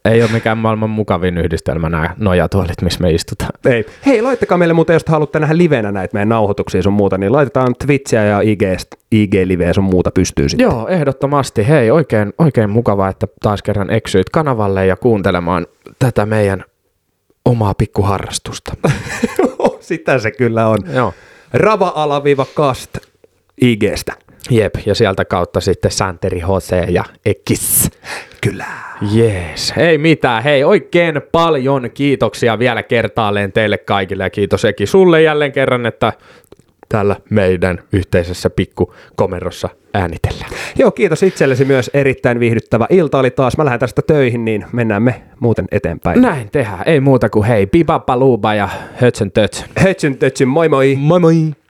Ei 0.04 0.22
ole 0.22 0.30
mikään 0.32 0.58
maailman 0.58 0.90
mukavin 0.90 1.38
yhdistelmä 1.38 1.88
nämä 1.88 2.14
nojatuolit, 2.18 2.82
missä 2.82 3.00
me 3.00 3.10
istutaan. 3.10 3.50
Ei. 3.64 3.86
Hei, 4.06 4.22
laittakaa 4.22 4.58
meille 4.58 4.74
muuten, 4.74 4.94
jos 4.94 5.04
te 5.04 5.12
haluatte 5.12 5.38
nähdä 5.40 5.56
livenä 5.56 5.92
näitä 5.92 6.14
meidän 6.14 6.28
nauhoituksia 6.28 6.82
sun 6.82 6.92
muuta, 6.92 7.18
niin 7.18 7.32
laitetaan 7.32 7.74
Twitchiä 7.86 8.24
ja 8.24 8.40
IG, 8.40 8.62
IG-liveä 9.12 9.72
sun 9.72 9.84
muuta 9.84 10.10
pystyy 10.10 10.48
sitten. 10.48 10.64
Joo, 10.64 10.88
ehdottomasti. 10.88 11.68
Hei, 11.68 11.90
oikein, 11.90 12.32
oikein 12.38 12.70
mukavaa, 12.70 13.08
että 13.08 13.26
taas 13.42 13.62
kerran 13.62 13.90
eksyit 13.90 14.30
kanavalle 14.30 14.86
ja 14.86 14.96
kuuntelemaan 14.96 15.66
tätä 15.98 16.26
meidän 16.26 16.64
omaa 17.44 17.74
pikkuharrastusta. 17.74 18.76
Sitä 19.80 20.18
se 20.18 20.30
kyllä 20.30 20.68
on. 20.68 20.78
Joo. 20.94 21.14
Rava-kast 21.54 22.98
IGstä. 23.62 24.12
Jep, 24.50 24.74
ja 24.86 24.94
sieltä 24.94 25.24
kautta 25.24 25.60
sitten 25.60 25.90
Santeri 25.90 26.40
HC 26.40 26.90
ja 26.90 27.04
Ekis. 27.26 27.90
Kyllä. 28.40 28.64
Jees, 29.12 29.72
ei 29.76 29.98
mitään. 29.98 30.42
Hei, 30.42 30.64
oikein 30.64 31.22
paljon 31.32 31.90
kiitoksia 31.94 32.58
vielä 32.58 32.82
kertaalleen 32.82 33.52
teille 33.52 33.78
kaikille 33.78 34.24
ja 34.24 34.30
kiitos 34.30 34.64
Eki 34.64 34.86
sulle 34.86 35.22
jälleen 35.22 35.52
kerran, 35.52 35.86
että 35.86 36.12
täällä 36.88 37.16
meidän 37.30 37.82
yhteisessä 37.92 38.50
pikkukomerossa 38.50 39.68
äänitellään. 39.94 40.50
Joo, 40.78 40.90
kiitos 40.90 41.22
itsellesi 41.22 41.64
myös 41.64 41.90
erittäin 41.94 42.40
viihdyttävä 42.40 42.86
ilta 42.90 43.18
oli 43.18 43.30
taas. 43.30 43.56
Mä 43.56 43.64
lähden 43.64 43.80
tästä 43.80 44.02
töihin, 44.02 44.44
niin 44.44 44.64
mennään 44.72 45.02
me 45.02 45.22
muuten 45.40 45.64
eteenpäin. 45.72 46.22
Näin 46.22 46.48
tehdään, 46.50 46.82
ei 46.86 47.00
muuta 47.00 47.30
kuin 47.30 47.46
hei, 47.46 47.66
pipapaluuba 47.66 48.54
ja 48.54 48.68
hötsön 48.94 49.32
tötsön. 49.32 49.68
Hötsyn 49.78 50.18
tötsyn, 50.18 50.48
moi 50.48 50.68
moi! 50.68 50.96
Moi 51.00 51.20
moi! 51.20 51.61